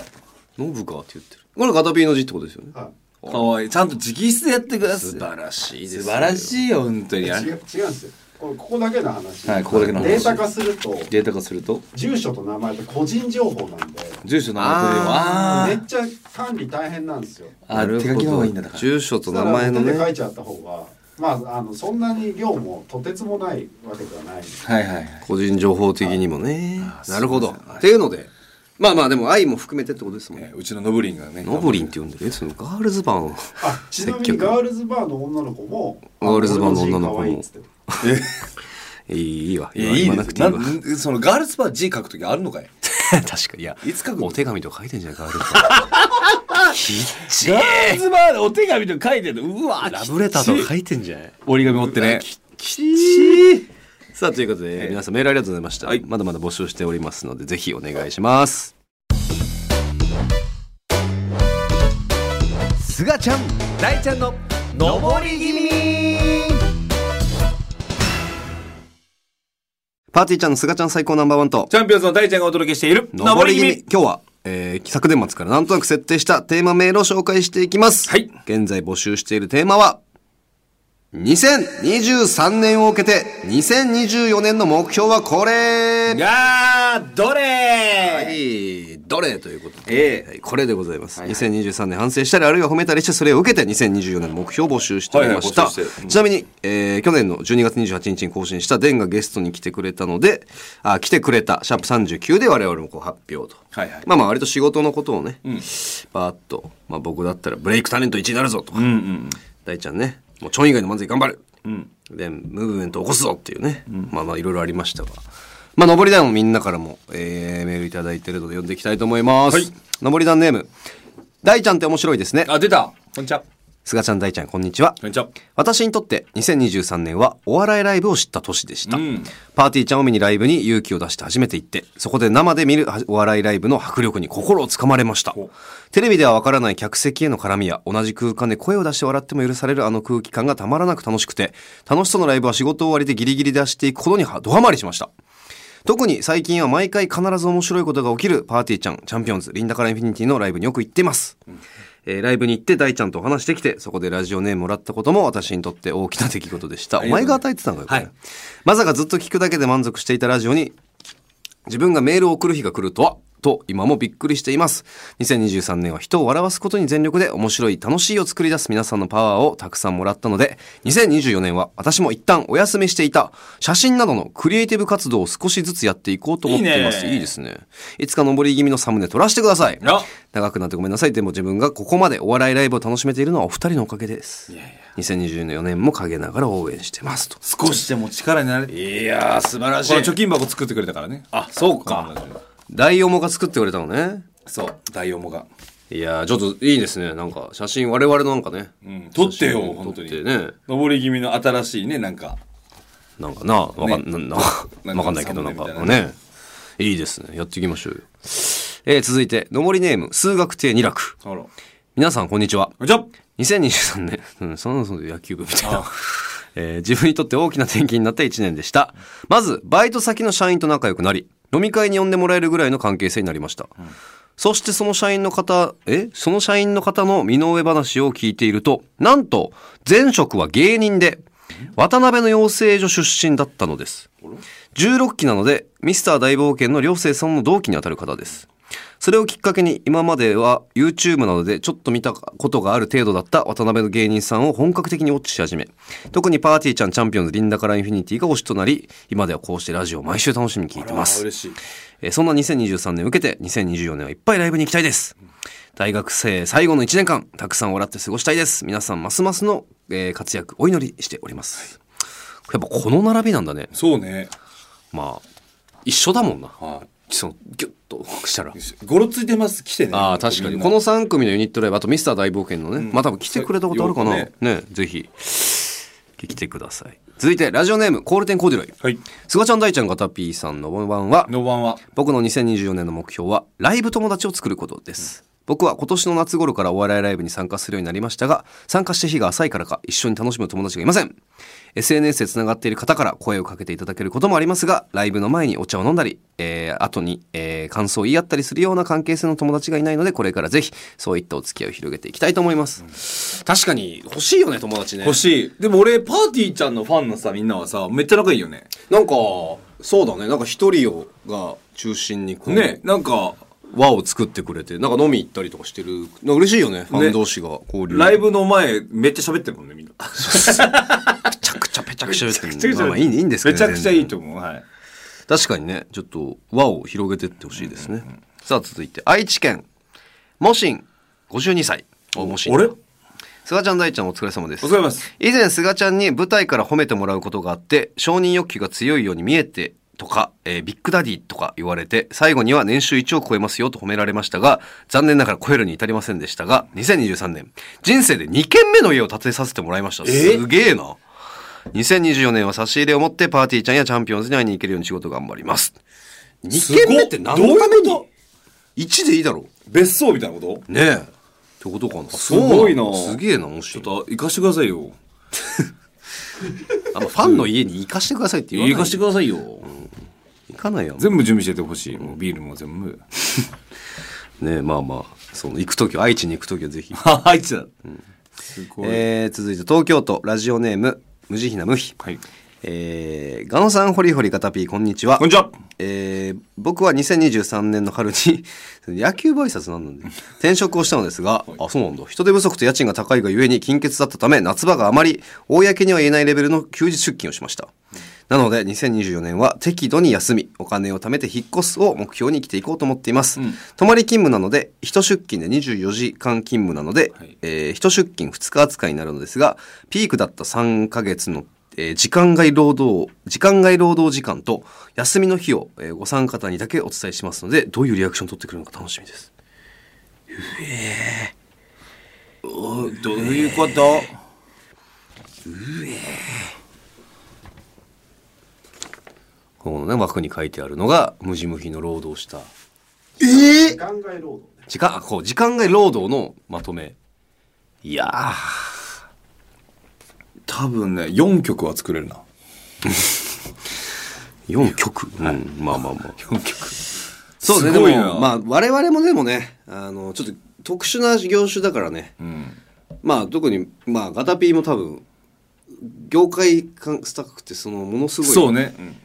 [0.58, 1.42] ノブかって言ってる。
[1.56, 2.72] これガタピーの字ってことですよね。
[2.74, 2.90] は
[3.32, 3.66] かわい。
[3.68, 5.12] いちゃんと直筆でやってください。
[5.12, 6.04] 素晴らしいですよ。
[6.04, 7.22] 素晴らしいよ本当い。
[7.22, 8.12] に違う違うんですよ。
[8.38, 9.50] これここだけの話。
[9.50, 10.06] はいここだけの話。
[10.06, 10.90] データ化すると。
[11.10, 11.82] データ化すると。
[11.96, 15.78] 住所と名前と個人情報なんで、住所の名前であー。
[15.78, 16.00] めっちゃ
[16.34, 17.48] 管理大変なんですよ。
[17.68, 18.80] あー手書きの方がいいんだだから。
[18.80, 20.84] 住所と名前のだから手で書ねいちゃった方が、
[21.18, 24.44] まああのそんなに量もとてつもないわけではない。
[24.66, 25.24] はいはいはい。
[25.26, 26.82] 個人情報的にもね。
[26.84, 27.52] あなるほど。
[27.78, 28.28] っていうので
[28.78, 30.50] まあまあでも愛も含めてってことですもんね。
[30.52, 32.32] えーうちのノブリンがねノブリンって呼んでる？
[32.32, 37.20] そのガールズバーのあちなみにガールズバーの女の子もガールズバーの女の子も。
[37.22, 37.60] 俺字可
[38.04, 39.72] 愛いいい いいわ。
[39.76, 40.60] いやいわなくていいわ。
[40.98, 42.70] そのガールズバー G 書くときあるのかい？
[43.12, 43.64] 確かに。
[43.64, 44.26] いやいつ書くの？
[44.28, 45.20] お手紙とか書いてんじゃない？
[45.20, 46.74] ガールズバー。
[46.74, 51.32] ひっちガールズバーでお手紙とか書いてるうわラブレターとか書いてんじゃない？
[51.46, 52.20] 折り紙持ってね。
[52.58, 53.68] きち
[54.16, 56.00] さあということで、皆さんメールありがとうございました、はい。
[56.00, 58.74] まだまだ募集しておりますのでぜひお願いします。
[62.80, 63.40] 菅ちゃん
[63.78, 64.34] 大ちゃんの
[64.80, 65.70] 上り気味。
[70.14, 73.86] パーティーちゃんの菅ちゃん最高ナンバーワンとチャンピオンズの大ちゃんがお届けしている上り気味。
[73.92, 78.10] 今日は、えー、昨年末からなんとなく設定したテーマメールを紹介していきます。
[78.10, 78.32] はい。
[78.46, 80.00] 現在募集しているテーマは
[81.16, 86.14] 2023年を受けて2024年の目標はこれ。
[86.16, 87.42] がーどれ。
[87.42, 90.30] はい、どれということで、ええ。
[90.30, 96.02] はいこれでございます、2023年反省したりあるいは褒めたりしてそれを受けて2024年の目標を募集しておりました、はいはい募集して。
[96.04, 100.46] うんちなみに、えー去年の12月28日に更新したデンがゲストに来てくれたので
[100.84, 104.04] あ来てくれたシャープ39で我々もこう発表と、はいはい。
[104.06, 105.40] まあまあ割と仕事のことをね、
[106.14, 109.30] バーッと、まあ、僕だったらブレイクタレント1位になるぞとか、うんうん。
[109.66, 111.90] 大ちゃんねもうちょん以外の漫才頑張る、ん。
[112.10, 115.10] でムーブメント起こすぞっていうね、まあまあいろいろありましたが。
[115.76, 119.74] まあ上り団もみんなからも、えーメールいただいてるので読んでいきたいと思います、はい。
[120.02, 120.68] 上り団ネーム。
[121.44, 122.46] 大ちゃんって面白いですね。
[122.48, 122.94] あ出た。
[123.14, 123.44] こんにちは
[123.88, 124.96] 菅ちゃん大ちゃんこんにちは。
[125.00, 125.30] こんにちは。
[125.56, 129.24] 私にとって2023年はお笑いライブを知った年でした、うん。
[129.54, 135.34] パーティーちゃんを見にライブに勇気を出して初めて行ってそこで生で見るお笑いライブの迫力に心をつかまれました。
[135.34, 135.52] ほ
[135.92, 141.54] テレビではわからない客席への絡みや同じ空間で声を出して笑っても許されるあの空気感がたまらなく楽しくて
[141.88, 145.12] 楽しそうなライブは仕事終わりでギリギリ出していくことにはドハマりしました。
[145.86, 151.38] 特に最近は毎回必ず面白いことが起きるパーティーちゃん、チャンピオンズ、リンダからインフィニティのライブによく行ってます。
[152.06, 157.00] えーライブに行って大ちゃんとお話してきて、そこでラジオネームもらったことも私にとって大きな出来事でした。
[157.00, 158.02] お前が与えてたのよ、これ。
[158.02, 158.12] はい
[158.64, 160.74] まさかずっと聞くだけで満足していたラジオに、
[161.68, 164.84] 自分がメールを送る日が来るとは、と今もびっくりしています。
[165.20, 177.06] 2023年は人を笑わすことに全力で面白い楽しいを作り出す皆さんのパワーをたくさんもらったので、2024年は私も一旦お休みしていた写真などのクリエイティブ活動を少しずつやっていこうと思っています。
[177.06, 177.56] いいねいいですね。
[178.00, 179.80] いつか登り気味のサムネ撮らせてください。
[179.86, 181.14] あ長くなってごめんなさい。
[181.14, 184.54] でも自分がここまでお笑いライブを楽しめているのはお二人のおかげです。
[184.98, 187.38] 2024年も陰ながら応援してますと。
[187.42, 192.14] 少しでも力になれいやー、素晴らこの貯金箱作ってくれたからねあ、そうか。
[192.72, 194.24] 大オモが作ってくれたのね。
[194.48, 195.46] そう大オモが
[195.92, 197.14] いやー、ちょっといいですね。
[197.14, 198.72] なんか、写真、我々のなんかね。
[198.84, 200.50] うん撮ってよ本当に撮ってね。
[200.68, 202.38] 上り気味の新しいねなんか
[203.20, 204.36] なんかな、わかん、ねなな
[204.96, 206.14] わかんないけど、なんかね。
[206.80, 207.38] いいですね。
[207.38, 208.00] やっていきましょうよ。
[208.86, 211.18] えー、続いて、のぼりネーム、数学亭二楽。
[211.24, 211.46] あら
[211.96, 212.72] 皆さん、こんにちは。
[212.84, 213.06] じゃあ
[213.38, 215.84] 2023年、うん、そのその野球部みたいな。
[216.56, 218.96] えー自分にとって大きな転機になった1年でした。
[219.28, 223.68] まず、バイト先の社員と仲良くなり、飲み会に呼んでもらえるぐらいの関係性になりました。
[224.36, 226.10] そしてその社員の方、え？
[226.14, 229.54] その社員の方の身の上話を聞いていると、なんと、
[229.90, 231.20] 前職は芸人で、
[231.78, 234.10] 渡辺の養成所出身だったのです。
[234.74, 238.50] 16期なので、ミスター大冒険の両生さんの同期にあたる方です。
[239.00, 245.68] それをきっかけに今までは YouTube などでちょっと見たことがある程度だった渡辺の芸人さんを本格的にウォッチし始め、
[246.12, 251.22] 特にパーティーちゃんチャンピオンズリンダからインフィニティが推しとなり、今ではこうしてラジオを毎週楽しみに聞いてます。
[251.22, 251.52] 嬉しい
[252.02, 255.16] えーそんな2023年を受けて2024年はいっぱいライブに行きたいです。
[255.76, 258.66] 大学生最後の1年間、たくさん笑って過ごしたいです。
[258.66, 261.80] 皆さんますますの、えー活躍お祈りしております。
[262.52, 263.70] やっぱこの並びなんだね。
[263.72, 264.30] そうね
[264.92, 265.28] まあ、
[265.84, 266.48] 一緒だもんな。
[266.48, 267.72] はいそのギュッ
[268.04, 268.54] としたら。
[268.86, 269.64] ゴロついてます。
[269.64, 269.92] 来てね。
[269.94, 270.60] ああ、確かに。
[270.60, 274.18] この3組のユニットライブ、あとミスター大冒険のね、まあ多分来てくれたことあるかな？
[274.18, 274.64] よね。
[274.68, 275.10] くぜひ、
[276.18, 276.98] 来てください。
[277.18, 278.74] 続いて、ラジオネーム、コールテンコーデュロイ。
[278.78, 279.00] はい。
[279.28, 281.28] すがちゃん大ちゃんガタピーさんのこんばんは。
[281.30, 291.16] の番は僕の2024年の目標はライブ友達を作ることです、僕は今年の夏頃からお笑いライブに参加するようになりましたが参加して日が浅いからか一緒に楽しむ友達がいません
[291.76, 305.04] SNS でつながっている方から声をかけていただけることもありますがライブの前にお茶を飲んだり、えー後に、えー感想を言い合ったりするような関係性の友達がいないのでこれからぜひそういったお付き合いを広げていきたいと思います、確かに欲しいよね友達ね。
[305.06, 305.52] 欲しい。
[305.60, 308.66] でも俺パーティーちゃんのファンのさみんなはさめっちゃ仲いいよね。
[308.90, 309.14] なんか
[309.82, 310.28] そうだね。
[310.28, 313.36] なんか一人をが中心にこうねなんか
[313.76, 316.02] 輪を作ってくれて、なんか飲み行ったりとかしてる。
[316.02, 317.98] なんか嬉しいよね、ファン同士が交流。
[317.98, 319.94] ライブの前めっちゃ喋ってるもんねみんな。
[319.98, 320.06] め
[321.96, 322.28] ちゃくちゃ。
[322.76, 324.38] まあまあいいんですけどめちゃくちゃいいと思う。
[324.38, 324.64] はい。
[325.28, 328.04] 確かにね、ちょっと輪を広げてってほしいですね。
[328.44, 329.66] さあ続いて、愛知県、
[330.40, 330.86] モシン、
[331.30, 331.86] 52歳。
[332.16, 332.54] お、モシン。
[332.54, 332.70] 俺
[333.46, 334.66] 菅ちゃん大ちゃんお疲れ様です。
[334.66, 335.16] お疲れ様です。
[335.20, 347.52] 以前菅ちゃんに舞台から褒めてもらうことがあって承認欲求が強いように見えてとか、えービッグダディとか言われて最後には年収1億超えますよと褒められましたが残念ながら超えるに至りませんでしたが2023年
[347.84, 350.06] 人生で2軒目の家を建てさせてもらいました。
[350.06, 350.96] すげえな
[351.74, 355.74] 2024年は差し入れを持ってパーティーちゃんやチャンピオンズに会いに行けるように仕事頑張ります。
[356.44, 358.08] 2軒目って何のためどういうこ
[358.78, 359.46] に1でいいだろ。
[359.68, 360.64] 別荘みたいなこと？
[360.68, 360.94] うねえ。
[360.96, 361.06] って
[361.64, 362.10] ことかな。
[362.10, 362.94] すごいな。
[362.94, 364.92] すげえなもしちょっと行かしてくださいよ。
[366.94, 368.76] あのファンの家に行かしてくださいって言わない。
[368.76, 369.38] 行かしてくださいよ。
[370.50, 370.96] 行かないよ。
[371.00, 371.98] 全部準備しててほしい。
[371.98, 373.00] もうビールも全部。
[374.42, 376.94] ねまあまあ、その行くときは、愛知に行くときはぜひ。
[377.04, 377.66] あいつだ。
[378.40, 381.96] すごいえー、続いて東京都ラジオネーム、無慈悲な無比。
[381.98, 382.20] はい。
[382.64, 385.18] えー、ガノさん、ホリホリガタピー、こんにちは。
[385.20, 385.50] こんにちは。
[385.78, 388.44] えー僕は2023年の春に
[388.88, 390.08] 野球部挨拶なんなんで
[390.40, 392.06] 転職をしたのですが、あそうなんだ。
[392.08, 397.68] 人手不足と家賃が高いがゆえに金欠だったため夏場があまり公には言えないレベルの休日出勤をしました、
[398.28, 403.40] なので2024年は適度に休みお金を貯めて引っ越すを目標に生きていこうと思っています、
[403.78, 407.38] 泊まり勤務なので一出勤で24時間勤務なので、はい。
[407.42, 409.58] えー一出勤2日扱いになるのですが
[409.90, 411.46] ピークだった3ヶ月の
[411.78, 414.64] えー時間外労働、時間外労働時間と
[414.96, 419.34] 休みの日を、えーご参加方にだけお伝えしますので、どういうリアクションを取ってくるのか楽しみです。
[422.44, 424.02] おどういうこと？
[429.66, 432.38] このね、枠に書いてあるのが、無地無比の労働した。
[433.18, 434.66] 時間外労働ね。
[434.68, 436.94] 時間、あこう、時間外労働のまとめ。
[437.84, 438.34] いやー、
[440.46, 442.18] 多分ね4曲は作れるな。
[444.50, 445.08] 4曲？
[445.20, 446.14] うん、まあまあまあ。
[446.16, 446.70] 4曲。
[447.40, 448.04] そうね、すごいな。
[448.04, 452.14] でも、まあ、我々もでもね、あの、ちょっと特殊な業種だからね。
[452.20, 452.46] うん。
[453.02, 455.02] まあ、特に、まあ、ガタピーも多分、
[456.10, 458.96] 業界関スタッフってその、ものすごい、そうね、うん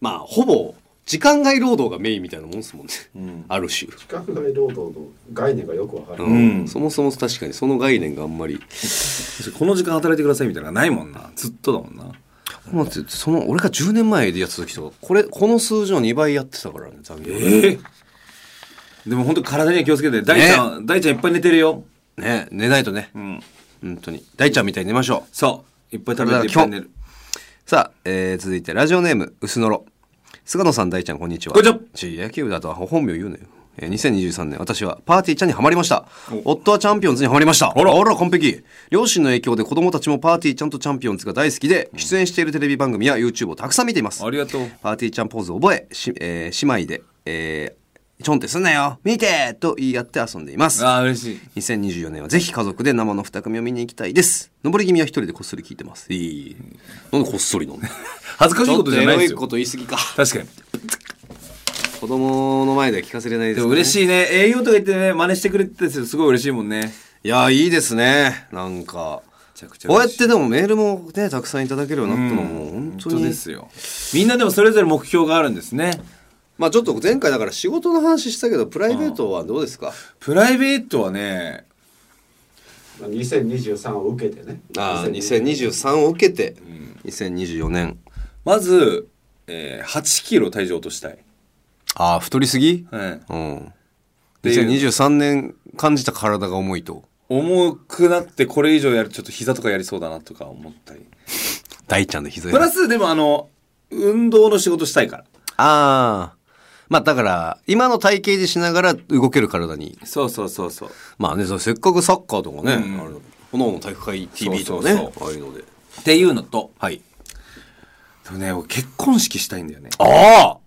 [0.00, 6.66] まあ、ほぼ時間外労働がメインみたいなもんですもんね、ある種、時間外労働の概念がよくわかる、ん。
[6.68, 8.60] そもそも確かにその概念があんまり。
[9.58, 11.30] この時間働いてくださいみたいなのがないもんな。
[11.36, 12.12] ずっとだもんな。
[12.72, 17.78] 待ってその俺が10年前でやってた時とかこれこの数字の2倍やってたからね残業ええ
[19.06, 21.84] でも本当体には気をつけて大ちゃん、大ちゃんいっぱい寝てるよ。
[22.16, 22.48] ね。
[22.50, 23.42] 寝ないとね、うん。
[23.80, 24.24] 本当に。
[24.36, 25.28] 大ちゃんみたいに寝ましょう。
[25.30, 25.94] そう。
[25.94, 26.90] いっぱい食べていっぱい寝る
[27.66, 29.86] さあ、えー、続いてラジオネーム薄のろ。
[30.44, 31.52] 菅野さん大ちゃんこんにちは。
[31.52, 31.80] こんにちは。
[31.94, 33.42] ち野球だとは本名言うのよ。
[33.78, 36.06] えー2023年私はパーティーちゃんにはまりました。
[36.44, 37.72] 夫はチャンピオンズにはまりました。
[37.76, 37.92] あら。
[37.92, 38.62] 完璧。
[38.90, 44.24] 両親の影響で子供たちもパーティーちゃんとチャンピオンズが大好きで出演しているテレビ番組や YouTube をたくさん見ています。
[44.24, 44.70] ありがとう。
[44.80, 47.85] パーティーちゃんポーズを覚え、しえー姉妹で、えー
[48.22, 50.84] ちょんってすんなよ見てと言い合って遊んでいます。
[50.84, 54.50] ああ嬉しい2024年はぜひ家族で生の二組を見に行きたいです。
[54.64, 56.10] 登り気味は一人でこっそり聞いてます。
[56.12, 56.56] いい。
[57.12, 57.88] なんでこっそりなんだ
[58.38, 60.14] 恥ずかしいことじゃないですよちょっとエロいこと言い過ぎか。
[60.16, 60.48] 確かに
[62.00, 63.66] 子供の前では聞かせれないですでね。
[63.68, 68.46] も嬉しいね営業とか言ってね真似してくれてたすごい嬉しいもんねいや、いいですね。
[68.52, 69.22] なんか。
[69.54, 73.22] めちゃくちゃこうやっ嬉しいてでもメールもね、たくさんいただけるようになったのも、本本当に。
[73.22, 73.68] 当ですよ
[74.14, 75.98] みんなでもそれぞれ目標があるんですね
[76.58, 79.92] まあちょっと前回だから仕事の話したけど、プライベートはどうですか？
[80.20, 81.66] プライベートはね
[83.00, 84.60] まあ2023を受けてね。
[84.78, 86.56] ああ、2023を受けて、
[87.04, 87.98] 2024年。
[88.44, 89.08] まず、
[89.46, 91.18] えー、8キロ体重落としたい、
[91.94, 92.86] ああ、太りすぎ？
[92.90, 93.72] はい、うん。
[94.42, 97.04] ていう2023年感じた体が重いと。
[97.28, 101.00] 重くなってこれ以上やるとちょっと膝とかやりそうだなとか思ったり。
[101.88, 103.48] 大ちゃんの膝プラスでもあの
[103.90, 105.24] 運動の仕事したいから。
[105.56, 106.35] ああ。
[106.88, 109.98] まあだから、今の体型でしながら動ける体に。
[110.04, 110.90] そうそうそうそう。
[111.18, 113.00] まあね、そせっかくサッカーとかね、うん。
[113.00, 113.10] あれ
[113.52, 115.60] 炎の体育会 TV とかね、そうそうああいうので。
[115.60, 115.64] っ
[116.04, 116.72] ていうのと。
[116.78, 117.00] はい。
[118.24, 119.90] でもね俺結婚式したいんだよね。
[119.98, 120.58] あ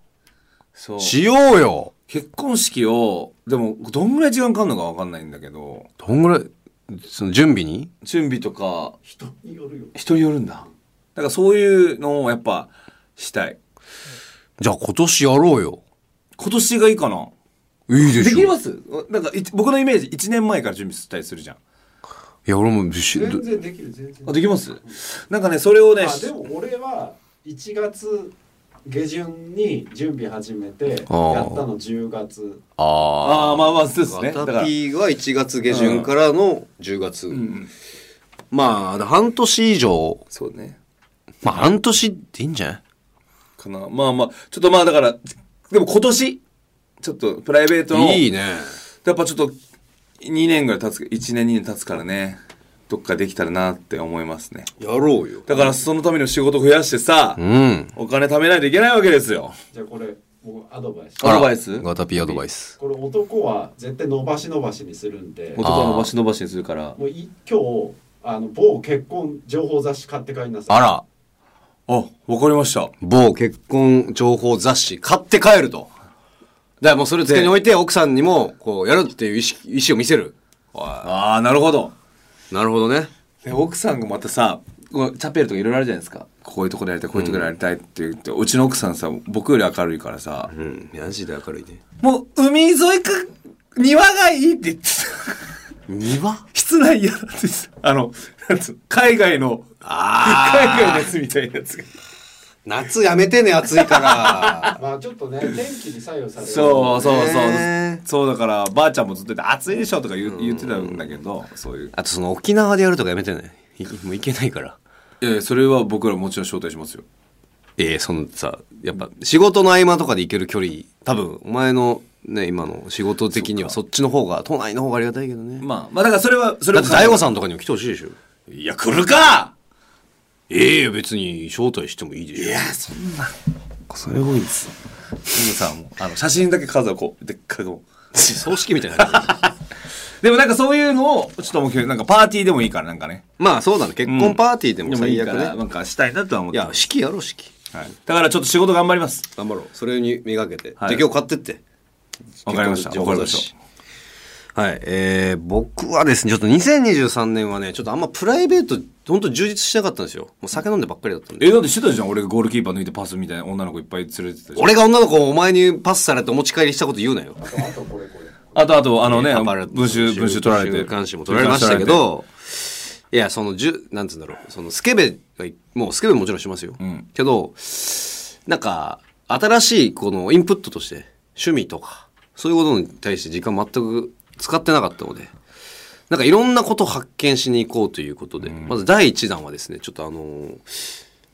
[0.74, 0.98] そう。
[0.98, 1.94] あしようよ。
[2.08, 5.86] 結婚式をでもどんぐらい時間かかるのか分かんないんだけど。
[5.98, 6.46] どんぐらい、
[7.06, 7.90] その準備に？
[8.04, 8.94] 準備とか。
[9.04, 9.86] 人によるよ。
[9.94, 10.54] 人によるんだ。
[10.54, 10.62] だ
[11.16, 12.70] からそういうのをやっぱ
[13.16, 13.58] したい。
[14.60, 15.84] じゃあ今年やろうよ。
[16.41, 17.28] 今年がいいかな。
[17.89, 18.36] いいでしょ。
[18.36, 18.80] できます？
[19.10, 21.56] なんかい僕のイメージ1年前から準備したりするじゃん。
[21.58, 21.60] い
[22.52, 24.71] や、俺もし、全然できる全然あできます？
[25.30, 27.13] なんかねそれをねあでも俺は
[27.45, 28.32] 1月
[28.88, 32.62] 下旬に準備始めてやったの10月。
[32.78, 34.21] あああまあまあそうですあ。
[34.21, 34.32] ね。
[34.32, 37.28] だからは1月下旬からの10月。
[37.28, 37.67] うん。
[38.52, 40.80] まあ、半年以上、そうね。
[41.43, 42.84] まあ半年でいいんじゃない？
[43.58, 43.89] かな。
[43.89, 45.17] まあまあちょっとまあだから
[45.72, 46.42] でも今年
[47.02, 48.40] ちょっとプライベートのいいね。
[49.06, 49.52] やっぱちょっと
[50.22, 52.38] 2年ぐらい経つ1年2年経つからね
[52.90, 55.42] どっかできたらなって思いますねやろうよ。
[55.46, 57.88] だからそのための仕事増やしてさ、うん。
[57.96, 61.80] お金貯めないといけないわけですよじゃあこれ僕アドバイスアドバイス？
[61.82, 62.80] ガタピーアドバイス。
[62.80, 67.92] これ男は絶対伸ばし伸ばしにするんで男は伸ばし伸ばしにするからもうい今日
[68.24, 71.04] あの某結婚情報雑誌買って帰りなさいあら、
[71.91, 75.89] あわかりました某結婚情報雑誌買って帰ると。
[76.82, 80.36] だからもうそれ付けに置いて奥さんにもこうやるっていう意識意思を見せる。
[80.75, 81.91] ああなるほど
[82.52, 83.10] なるほどね。
[83.43, 90.89] で奥さんがまたさチャペルとかいろいろあるじゃないですかこういうところやりたいこういうところやりたいって言って、うちの奥さんさ僕より明るいからさ、うん。
[90.93, 91.80] マジで明るいね。
[92.02, 93.12] もう海沿いか
[93.78, 95.08] 庭がいいって言ってさ
[95.89, 96.45] 庭？
[96.54, 98.12] 室内嫌だってさあの
[98.47, 98.78] なんつうの？
[98.88, 101.84] 海外のあ海外のやつみたいなやつが。
[102.65, 104.78] 夏やめてね、暑いから。
[104.82, 106.52] まあちょっとね天気に左右される。
[106.52, 108.02] そうそうそう、ね。
[108.06, 111.89] そうだからばあちゃんもずっと言って暑いでしょとか言う言ってたんだけどそういう。
[111.95, 113.56] あとその沖縄でやるとかやめてね。
[113.80, 114.78] いもう行けないから。
[115.21, 117.04] いやいやそれは僕らもちろん招待しますよ。
[117.78, 125.60] ええそのさ、やっぱ仕事の合間とかで行ける距離、多分お前のね、今の仕事的にはそっちの方が、都内の方がありがたいけどね。
[125.62, 128.10] まあまあだからそれはそれはだって大悟さんとかにも来てほしいでしょ。
[128.52, 129.54] いや来るか
[130.50, 132.44] ええ別に招待してもいいでしょ。
[132.46, 133.28] いやそんな
[133.96, 134.68] それ多いです
[135.12, 135.22] でも
[135.54, 139.56] さもうあの写真だけ数をこうでっかくこう葬式みたいな。
[140.22, 143.94] でもなんかそういうのをちょっと目標なんかパーティーでもいいからなんかねまあそうだね。
[143.94, 145.44] 結婚パーティーでもでもいい最悪ね。
[145.46, 147.52] からなんかしたいなとは思っていや、式やろう、式。
[147.72, 149.68] はい、だからちょっと仕事頑張ります頑張ろう。
[149.74, 150.74] それにめがけて。
[150.76, 151.62] はいで、今日買ってって。
[152.46, 153.56] わかりましたわかりまし
[154.56, 154.80] はい。
[154.84, 158.78] えー、僕はですね、ちょっと2023年はね、ちょっとあんまプライベート、
[159.08, 160.26] 本当充実してなかったんですよ。
[160.42, 161.46] もう酒飲んでばっかりだったんで。
[161.48, 167.36] えだってしてたじゃん俺がゴールキーパー抜いてパスみたいな女の子いっぱい連れてた俺が女の子をお前にパスされてお持ち帰りしたこと言うなよ。
[167.40, 172.26] あとあとこれこれあとあとあのね文集文集取られて週刊誌も取られましたけど、
[173.12, 174.38] いや、その、じゅ、なんつうんだろう。
[174.50, 176.74] その、スケベが、もうスケベももちろんしますよ。
[176.74, 177.56] んけど、
[178.46, 181.06] なんか、新しいこのインプットとして
[181.36, 182.09] 趣味とか
[182.39, 185.28] そういうことに対して時間全く使ってなかったので
[186.10, 190.60] なんかいろんなことを発見しに行こうということで、まず第一弾はですねちょっとあのー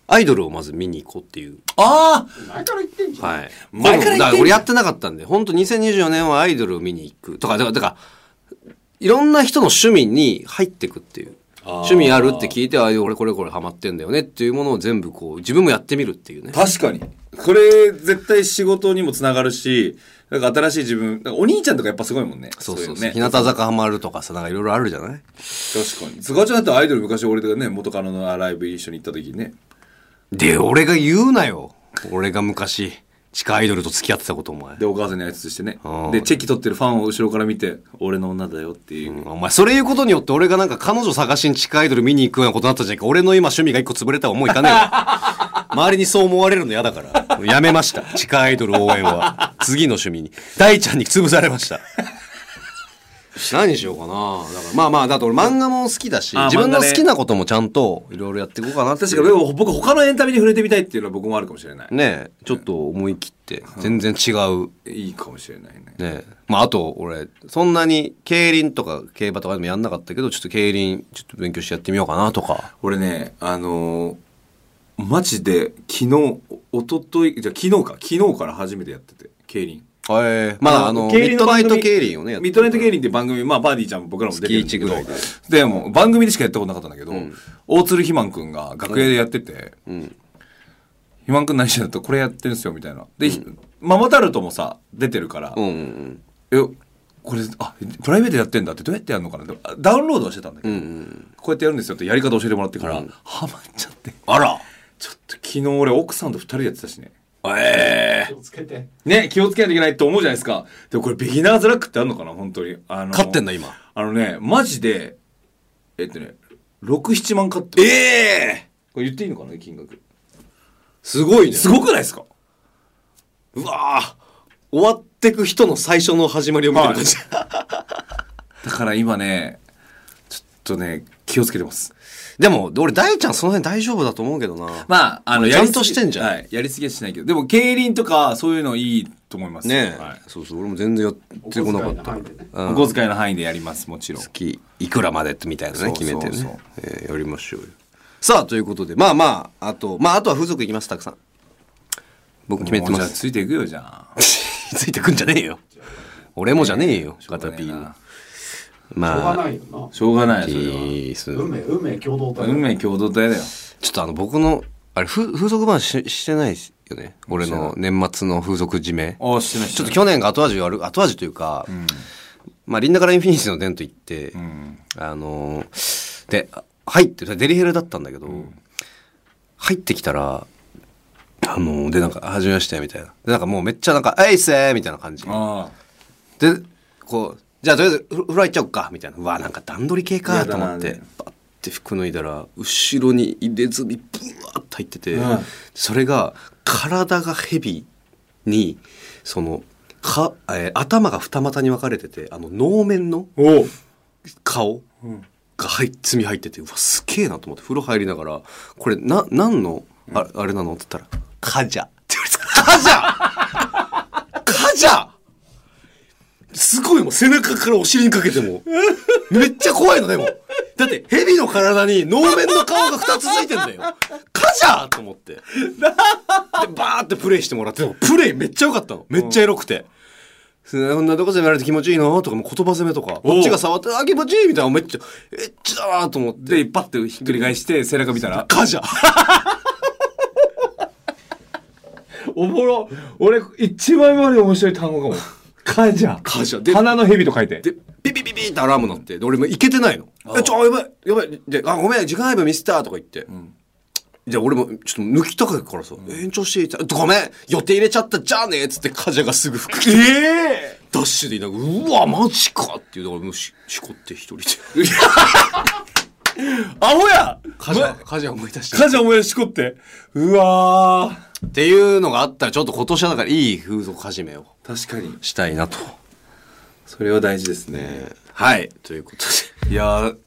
[0.07, 3.51] アイドルをまず見に行こうっていうあ前から言ってんじゃん、はい。
[3.71, 11.35] 前から言ってんじゃんだから俺やってなかったんで、本当2024年はアイドルを見に行くとか、だから、だから、いろんな人の趣味に入ってくっていう。
[11.65, 16.51] 趣味あるって聞いて、ああ、俺これこれハマってんだよねっていうものを全部こう、自分もやってみるっていうね。
[16.51, 16.99] 確かに。
[16.99, 19.97] これ、絶対仕事にもつながるし、
[20.29, 22.49] なんか新しい自分、お兄ちゃんとかやっぱすごいもんね。
[22.59, 22.95] そうそうそう。
[22.97, 23.11] いね。
[23.11, 25.09] 日向坂ハマるとかさ、なんかいろいろあるじゃない？
[25.11, 26.23] 確かに。
[26.23, 29.53] 菅ちゃんだってアイドル昔俺がね、元カノのライブ一緒に行った時にね。
[30.31, 31.75] で、俺が言うなよ。
[32.11, 32.93] 俺が昔、
[33.35, 34.77] 地下アイドルと付き合ってたことお前。
[34.77, 36.11] で、お母さんに挨拶してねうん。
[36.11, 39.29] で、チェキ取ってるファンを後ろから見て、俺の女だよっていう。
[39.29, 43.05] お前、それ言うことによって俺がなんか彼女探しに地下アイドル見に行くようなことになったじゃんか。
[43.07, 45.67] 俺の今趣味が一個潰れたらもういかねえわ。
[45.69, 47.45] 周りにそう思われるの嫌だから。
[47.45, 48.03] やめました。
[48.15, 49.53] 地下アイドル応援は。
[49.59, 50.31] 次の趣味に。
[50.57, 51.81] 大ちゃんに潰されました。
[53.53, 54.07] 何しようかな。
[54.07, 59.05] だからまあまあ、だって俺漫画も好きだし、あ自分の好きなこともちゃんといろいろやっていこうかなって。
[59.05, 61.87] 確かに僕他のエンタメに触れてみたいっていうのは僕もあるかもしれない。
[61.91, 64.69] ねえ、ちょっと思い切って、全然違う。
[64.89, 65.81] いいかもしれないね。
[65.81, 66.25] ねえ。
[66.47, 72.75] まあ、あと、俺、そんなに競輪とか競馬とかでもやんなかったけど、ちょっと競輪、ちょっと勉強してやってみようかなとか。
[72.81, 74.15] 俺ね、あのー
[74.97, 76.39] マジで昨日、
[76.71, 79.83] おととい、じゃあ昨日か、昨日から初めてやってて、競輪。
[80.09, 85.13] ええまだあの、ミッドナイト競輪をね、ミッドナイト競輪って番組、まあ、バーディーちゃんも僕らも出てるんだけど
[85.49, 87.13] でも、番組でしかやったことなかったんだけど、
[87.67, 90.15] 大鶴ひまんくんが楽屋でやってて、ん
[91.25, 93.05] ひまんくん何してんだとこれやってるんすよ、みたいな。
[93.17, 93.31] で、
[93.81, 96.57] ママタルトもさ、出てるから、うんうんえ、
[97.23, 100.79] これ、あ、プライベートでやってんだってどうやってやるのかなってダウンロードはしてたんだけど、うん。
[100.79, 101.27] うん。
[101.37, 104.13] こうやってやるんですよってやり方教えてもらってから、ハマっちゃって。
[104.27, 104.59] あら
[104.99, 107.11] ちょっと昨日俺奥さんと二人でやってたしね。
[107.47, 107.84] ええ気を
[108.45, 110.65] つけてね、気をつけないといけないって思うじゃないですか。
[110.89, 112.31] でもこれビギナーズラックってあるのかな？
[112.33, 112.77] 本当に。
[112.87, 113.75] あの勝ってんだ、今？
[113.93, 115.17] あのね、マジで、
[115.97, 116.35] えっとね、
[116.83, 117.89] 6、7万買ってえる。
[117.89, 119.57] えこれ言っていいのかな？
[119.57, 119.99] 金額。
[121.01, 121.55] すごいね。
[121.55, 122.23] すごくないですか？
[123.55, 124.15] うわぁ
[124.71, 127.15] 終わってく人の最初の始まりを見てる感じ。
[127.29, 129.59] だから今ね、
[130.29, 131.94] ちょっとね、気をつけてます。
[132.39, 134.85] でも、俺、大ちゃんその辺大丈夫だと思うけどな。
[134.87, 136.47] まあ、あの、ちゃんとしてんじゃんはい。
[136.51, 137.25] やりすぎはしないけど。
[137.25, 139.67] でも、競輪とか、そういうのいいと思います。
[139.67, 140.21] ねえ、はい。
[140.27, 141.15] そうそう、俺も全然やっ
[141.49, 141.95] てこなかっ
[142.53, 142.61] た。
[142.71, 144.21] お小遣いの範囲でやります、もちろん。
[144.21, 146.59] 月いくらまでってみたいなね、決めてね。
[146.77, 147.67] えーやりましょうよ。
[148.19, 151.15] さあ、ということで、まあまあ、あと、まあ、あとは風俗いきます、たくさん。
[152.47, 153.19] 僕決めてもうじゃあ、ます。
[153.19, 154.07] ついていくよ、じゃあ。
[154.19, 155.59] ついてくんじゃねえよ。
[156.35, 157.91] 俺もじゃねえよ、ガタピー
[158.95, 159.07] の。
[159.07, 163.41] しょうがまあ、ないよなしょうがない、運命運命共同体運命共同体だよ。
[163.81, 167.15] ちょっとあの、僕の、あれ、風風俗話ししてないですよね？
[167.27, 169.17] 俺の年末の風俗締め。
[169.19, 171.65] ああ、してないちょっと去年が後味悪、後味というか、
[172.65, 178.27] まあ、リンダからインフィニティのデンと行って、んあのーで、あ入って、デリヘルだったんだけど、
[179.57, 180.47] 入ってきたら、
[181.47, 183.07] あのーで、なんか、はじめまして、みたいな。
[183.07, 185.25] で、なんかもうめっちゃなんか、あいっせーみたいな感じ。
[185.27, 185.69] あ
[186.39, 186.55] で、
[187.05, 189.17] こう、じゃあとりあえずフ風呂入っちゃおうか、みたいな。
[189.17, 190.91] うわ、なんか段取り系かと思って。
[190.93, 191.31] ね、バッ
[191.63, 194.03] て服脱いだら、後ろに入れ墨ブ
[194.45, 195.39] ワーッと入ってて、うん。
[195.73, 197.83] それが、体がヘビ
[198.45, 198.77] に、
[199.23, 199.63] その、
[200.03, 203.27] か、えー頭が二股に分かれてて、あの、能面の
[204.43, 204.83] 顔
[205.57, 208.41] が入っ墨入ってて、うわ、すげえなと思って、風呂入りながら、
[208.77, 210.75] これ、な、何の、ああれなの？
[210.75, 211.85] って言ったら、カジャ。
[211.85, 212.63] って言われた。
[212.63, 214.53] カジャ。
[214.69, 215.14] カジャ
[216.55, 218.63] すごいもう背中からお尻にかけても、
[219.31, 220.29] めっちゃ怖いのでも。
[220.77, 223.81] だって、蛇の体に能面の顔が二つついてんだよ。
[224.33, 225.33] カジャと思って。
[225.35, 225.41] で、
[226.75, 229.05] バーってプレイしてもらって、でもプレイめっちゃ良かったの。
[229.09, 229.85] めっちゃエロくて。
[230.65, 232.19] そんなどこ攻められて気持ちいいの？
[232.23, 234.99] とかもう言葉攻めとか、こっちが触って、あ、気持ちいいみたいな、めっちゃ、
[235.31, 236.63] エッチだなと思って。
[236.63, 238.81] で、パッてひっくり返して、背中見たら、カジャ
[242.35, 242.89] おもろ。
[243.19, 245.15] 俺、一番今まで面白い単語かも。
[245.65, 246.19] カジャ。
[246.23, 247.59] カジャで鼻の蛇と書いて。
[247.59, 250.07] で、ビビビビってアラーム鳴って、で、俺もいけてないの。
[250.37, 251.41] え、ちょ、やばい、やばい。
[251.47, 253.27] で、あ、ごめん、時間配分ミスったとか言って。
[254.27, 256.65] じゃあ俺もちょっと抜きたかいからさ、延長していい？
[256.65, 264.43] ってごめん予定入れちゃったじゃあねっつってカジャがすぐ服着て、えダッシュでいながら、うわ、マジかっていう、だからもうし、しこって一人で。
[266.79, 268.77] アホやカジャ、カジャ思い出した。
[268.77, 269.75] カジャ思い出しこって。
[270.13, 274.87] うわっていうのがあったら、ちょっと今年はだからいい風俗始めをー。
[274.87, 275.17] 確かに。
[275.21, 275.77] したいなと。
[276.85, 278.09] それは大事ですね。
[278.33, 278.69] はい。
[278.83, 279.17] ということ
[279.67, 279.71] で。
[279.71, 280.17] いやー、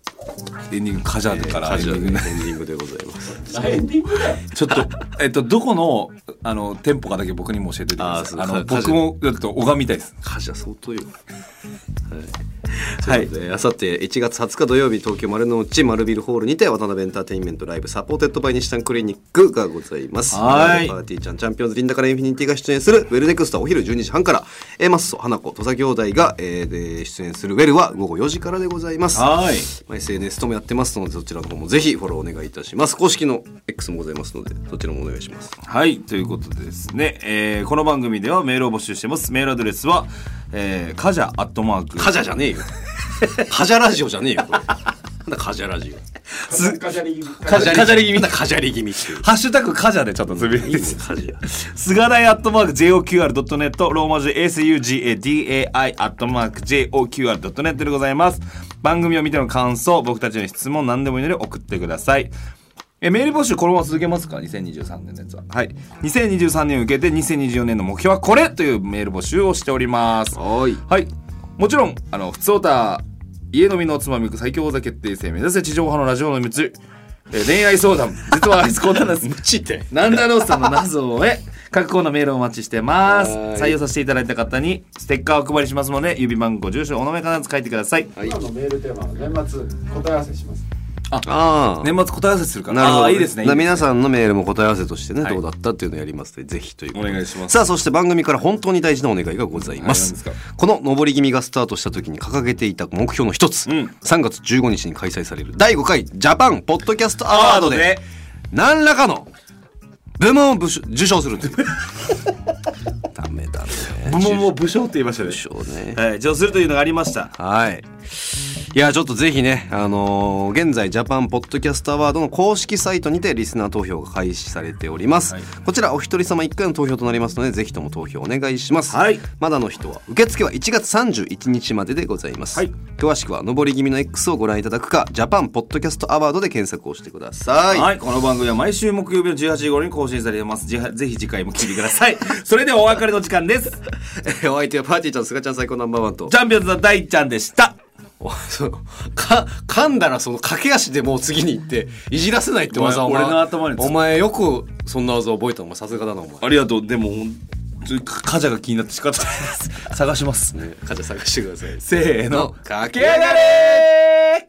[0.72, 3.38] エンディングカジャーからエンディングでございます
[4.54, 4.88] ちょっと、
[5.20, 6.10] えっと、どこの、
[6.42, 8.40] あの、店舗かだけ僕にも教えてください。
[8.40, 10.14] あの、僕も、ちょっと拝みたいです。
[10.22, 11.00] カジャ相当よ
[13.06, 13.28] はい。
[13.28, 24.44] であさって1月20日土曜日東京丸の内丸ビルホールにて渡辺エンターテインメントライブサポーテッドバイ西丹クリニックがございますはいパーティーちゃんチャンピオンズリンダからインフィニティが出演するウェルネクストはお昼12時半から
[24.78, 29.56] A マッソ花子土佐兄弟が、えーで出演するウェルは午後4時からでございますはい。
[29.88, 36.00] まあ SNS ともやってますのでそちらの方もぜひフォローお願いいたします公式の X もございますのでそちらもお願いしますはい。
[36.00, 39.32] ということでですね、えー、この番組ではメールを募集してます。
[39.32, 40.06] メールアドレスは、
[40.52, 41.98] えー、カジャアットマーク。
[41.98, 42.58] カジャじゃねえよ
[43.50, 44.62] カジャラジオじゃねえよなん
[45.30, 50.78] だカジャラジオすカジャリカジャカジャリ気味カジャリ気味っていうハッシュタグカジャでちょっとつぶやいて。
[50.78, 51.34] カジャ
[51.76, 58.40] 菅大アットマーク JOQR.net ローマ字で SUGADAI アットマーク JOQR.net でございます。
[58.82, 62.30] 番組を見ての感想、僕たちの質問何でもいいので送ってください。
[63.00, 65.44] え、メール募集このまま続けますか ?2023 年のやつは。
[65.48, 65.68] はい。
[66.02, 70.36] 2023年を受けて2024年の目標はこれというメール募集をしております。
[70.36, 71.06] はいはい。
[71.56, 73.00] もちろん、あの、ふつおた、
[73.52, 76.72] 家飲みのおつまみ最強王座決定戦目指せ地上波のラジオの道、えー
[77.46, 79.28] 恋愛相談、実はアイスコーナーです。
[79.28, 81.38] ムチってなんだろうさんの謎へ
[81.70, 89.60] 各コーナーメールをお待ちしてますはい採用させていただいた方にステッカーをお配りしますので郵便番号住所お名前必ず書いてくださいはい今のメールテーマは年末
[89.92, 90.77] 答え合わせします
[91.10, 92.82] ああ年末答え合わせするから。
[92.82, 93.46] なるほど、いいですね。
[93.54, 95.34] 皆さんのメールも答え合わせとしてね、はい。
[95.34, 97.10] どうだったっていうのをやりますのでぜひということで。
[97.10, 97.52] お願いします。
[97.52, 103.94] さあそして番組から本当に大事なお願いがございます,、はい何ですこの上り気味がスタートした時に掲げていた目標の一つ、うん。
[104.02, 107.98] 3月15日に開催される第5回ジャパンポッドキャストアワードで
[108.52, 109.28] 何らかの
[110.18, 111.56] 部門を受賞受賞するんです
[113.14, 113.68] ダメだね。
[114.12, 115.30] 部門も武将って言いましたね。
[115.30, 115.94] 受賞ね。
[115.96, 116.16] はい。
[116.16, 117.30] 受賞するというのがありました。
[117.36, 117.82] はい。
[118.78, 125.34] いや、ちょっとぜひね、あのー現在、ジャパンポッドキャストアワードの公式サイトにてリスナー投票が開始されております。
[125.34, 128.94] はいこちら、お一人様1回の投票となりますので、ぜひとも投票お願いします。
[128.94, 132.56] はいまだの人は、受付は1月31日まででございます。
[132.56, 137.80] はい詳しくは、上り気味の X をご覧いただくか、ジャパンポッドキャストアワードで検索をしてください。
[137.80, 143.72] はい、この番組は毎週木曜日の18時頃に更新されますぜぜひ次回も聞いてください それではお別れの時間です
[144.48, 146.36] お相手はパーティーちゃん、すがちゃん最高ナンバーワンとチ。
[146.36, 147.74] ャンピオンズの大ちゃんでした
[149.14, 156.36] か噛んだらその駆け足でもう次に行っていじらせないって技お前俺の頭につお前よくそんな技覚えたのさすがだなお前。
[156.40, 156.86] ありがとう。
[156.86, 157.10] でも
[158.04, 159.70] カジャが気になって仕方ないです。
[159.96, 160.56] 探します。
[160.56, 161.80] ね、かじゃ探してください。
[161.80, 162.54] せーの。
[162.64, 164.47] 駆け上がれ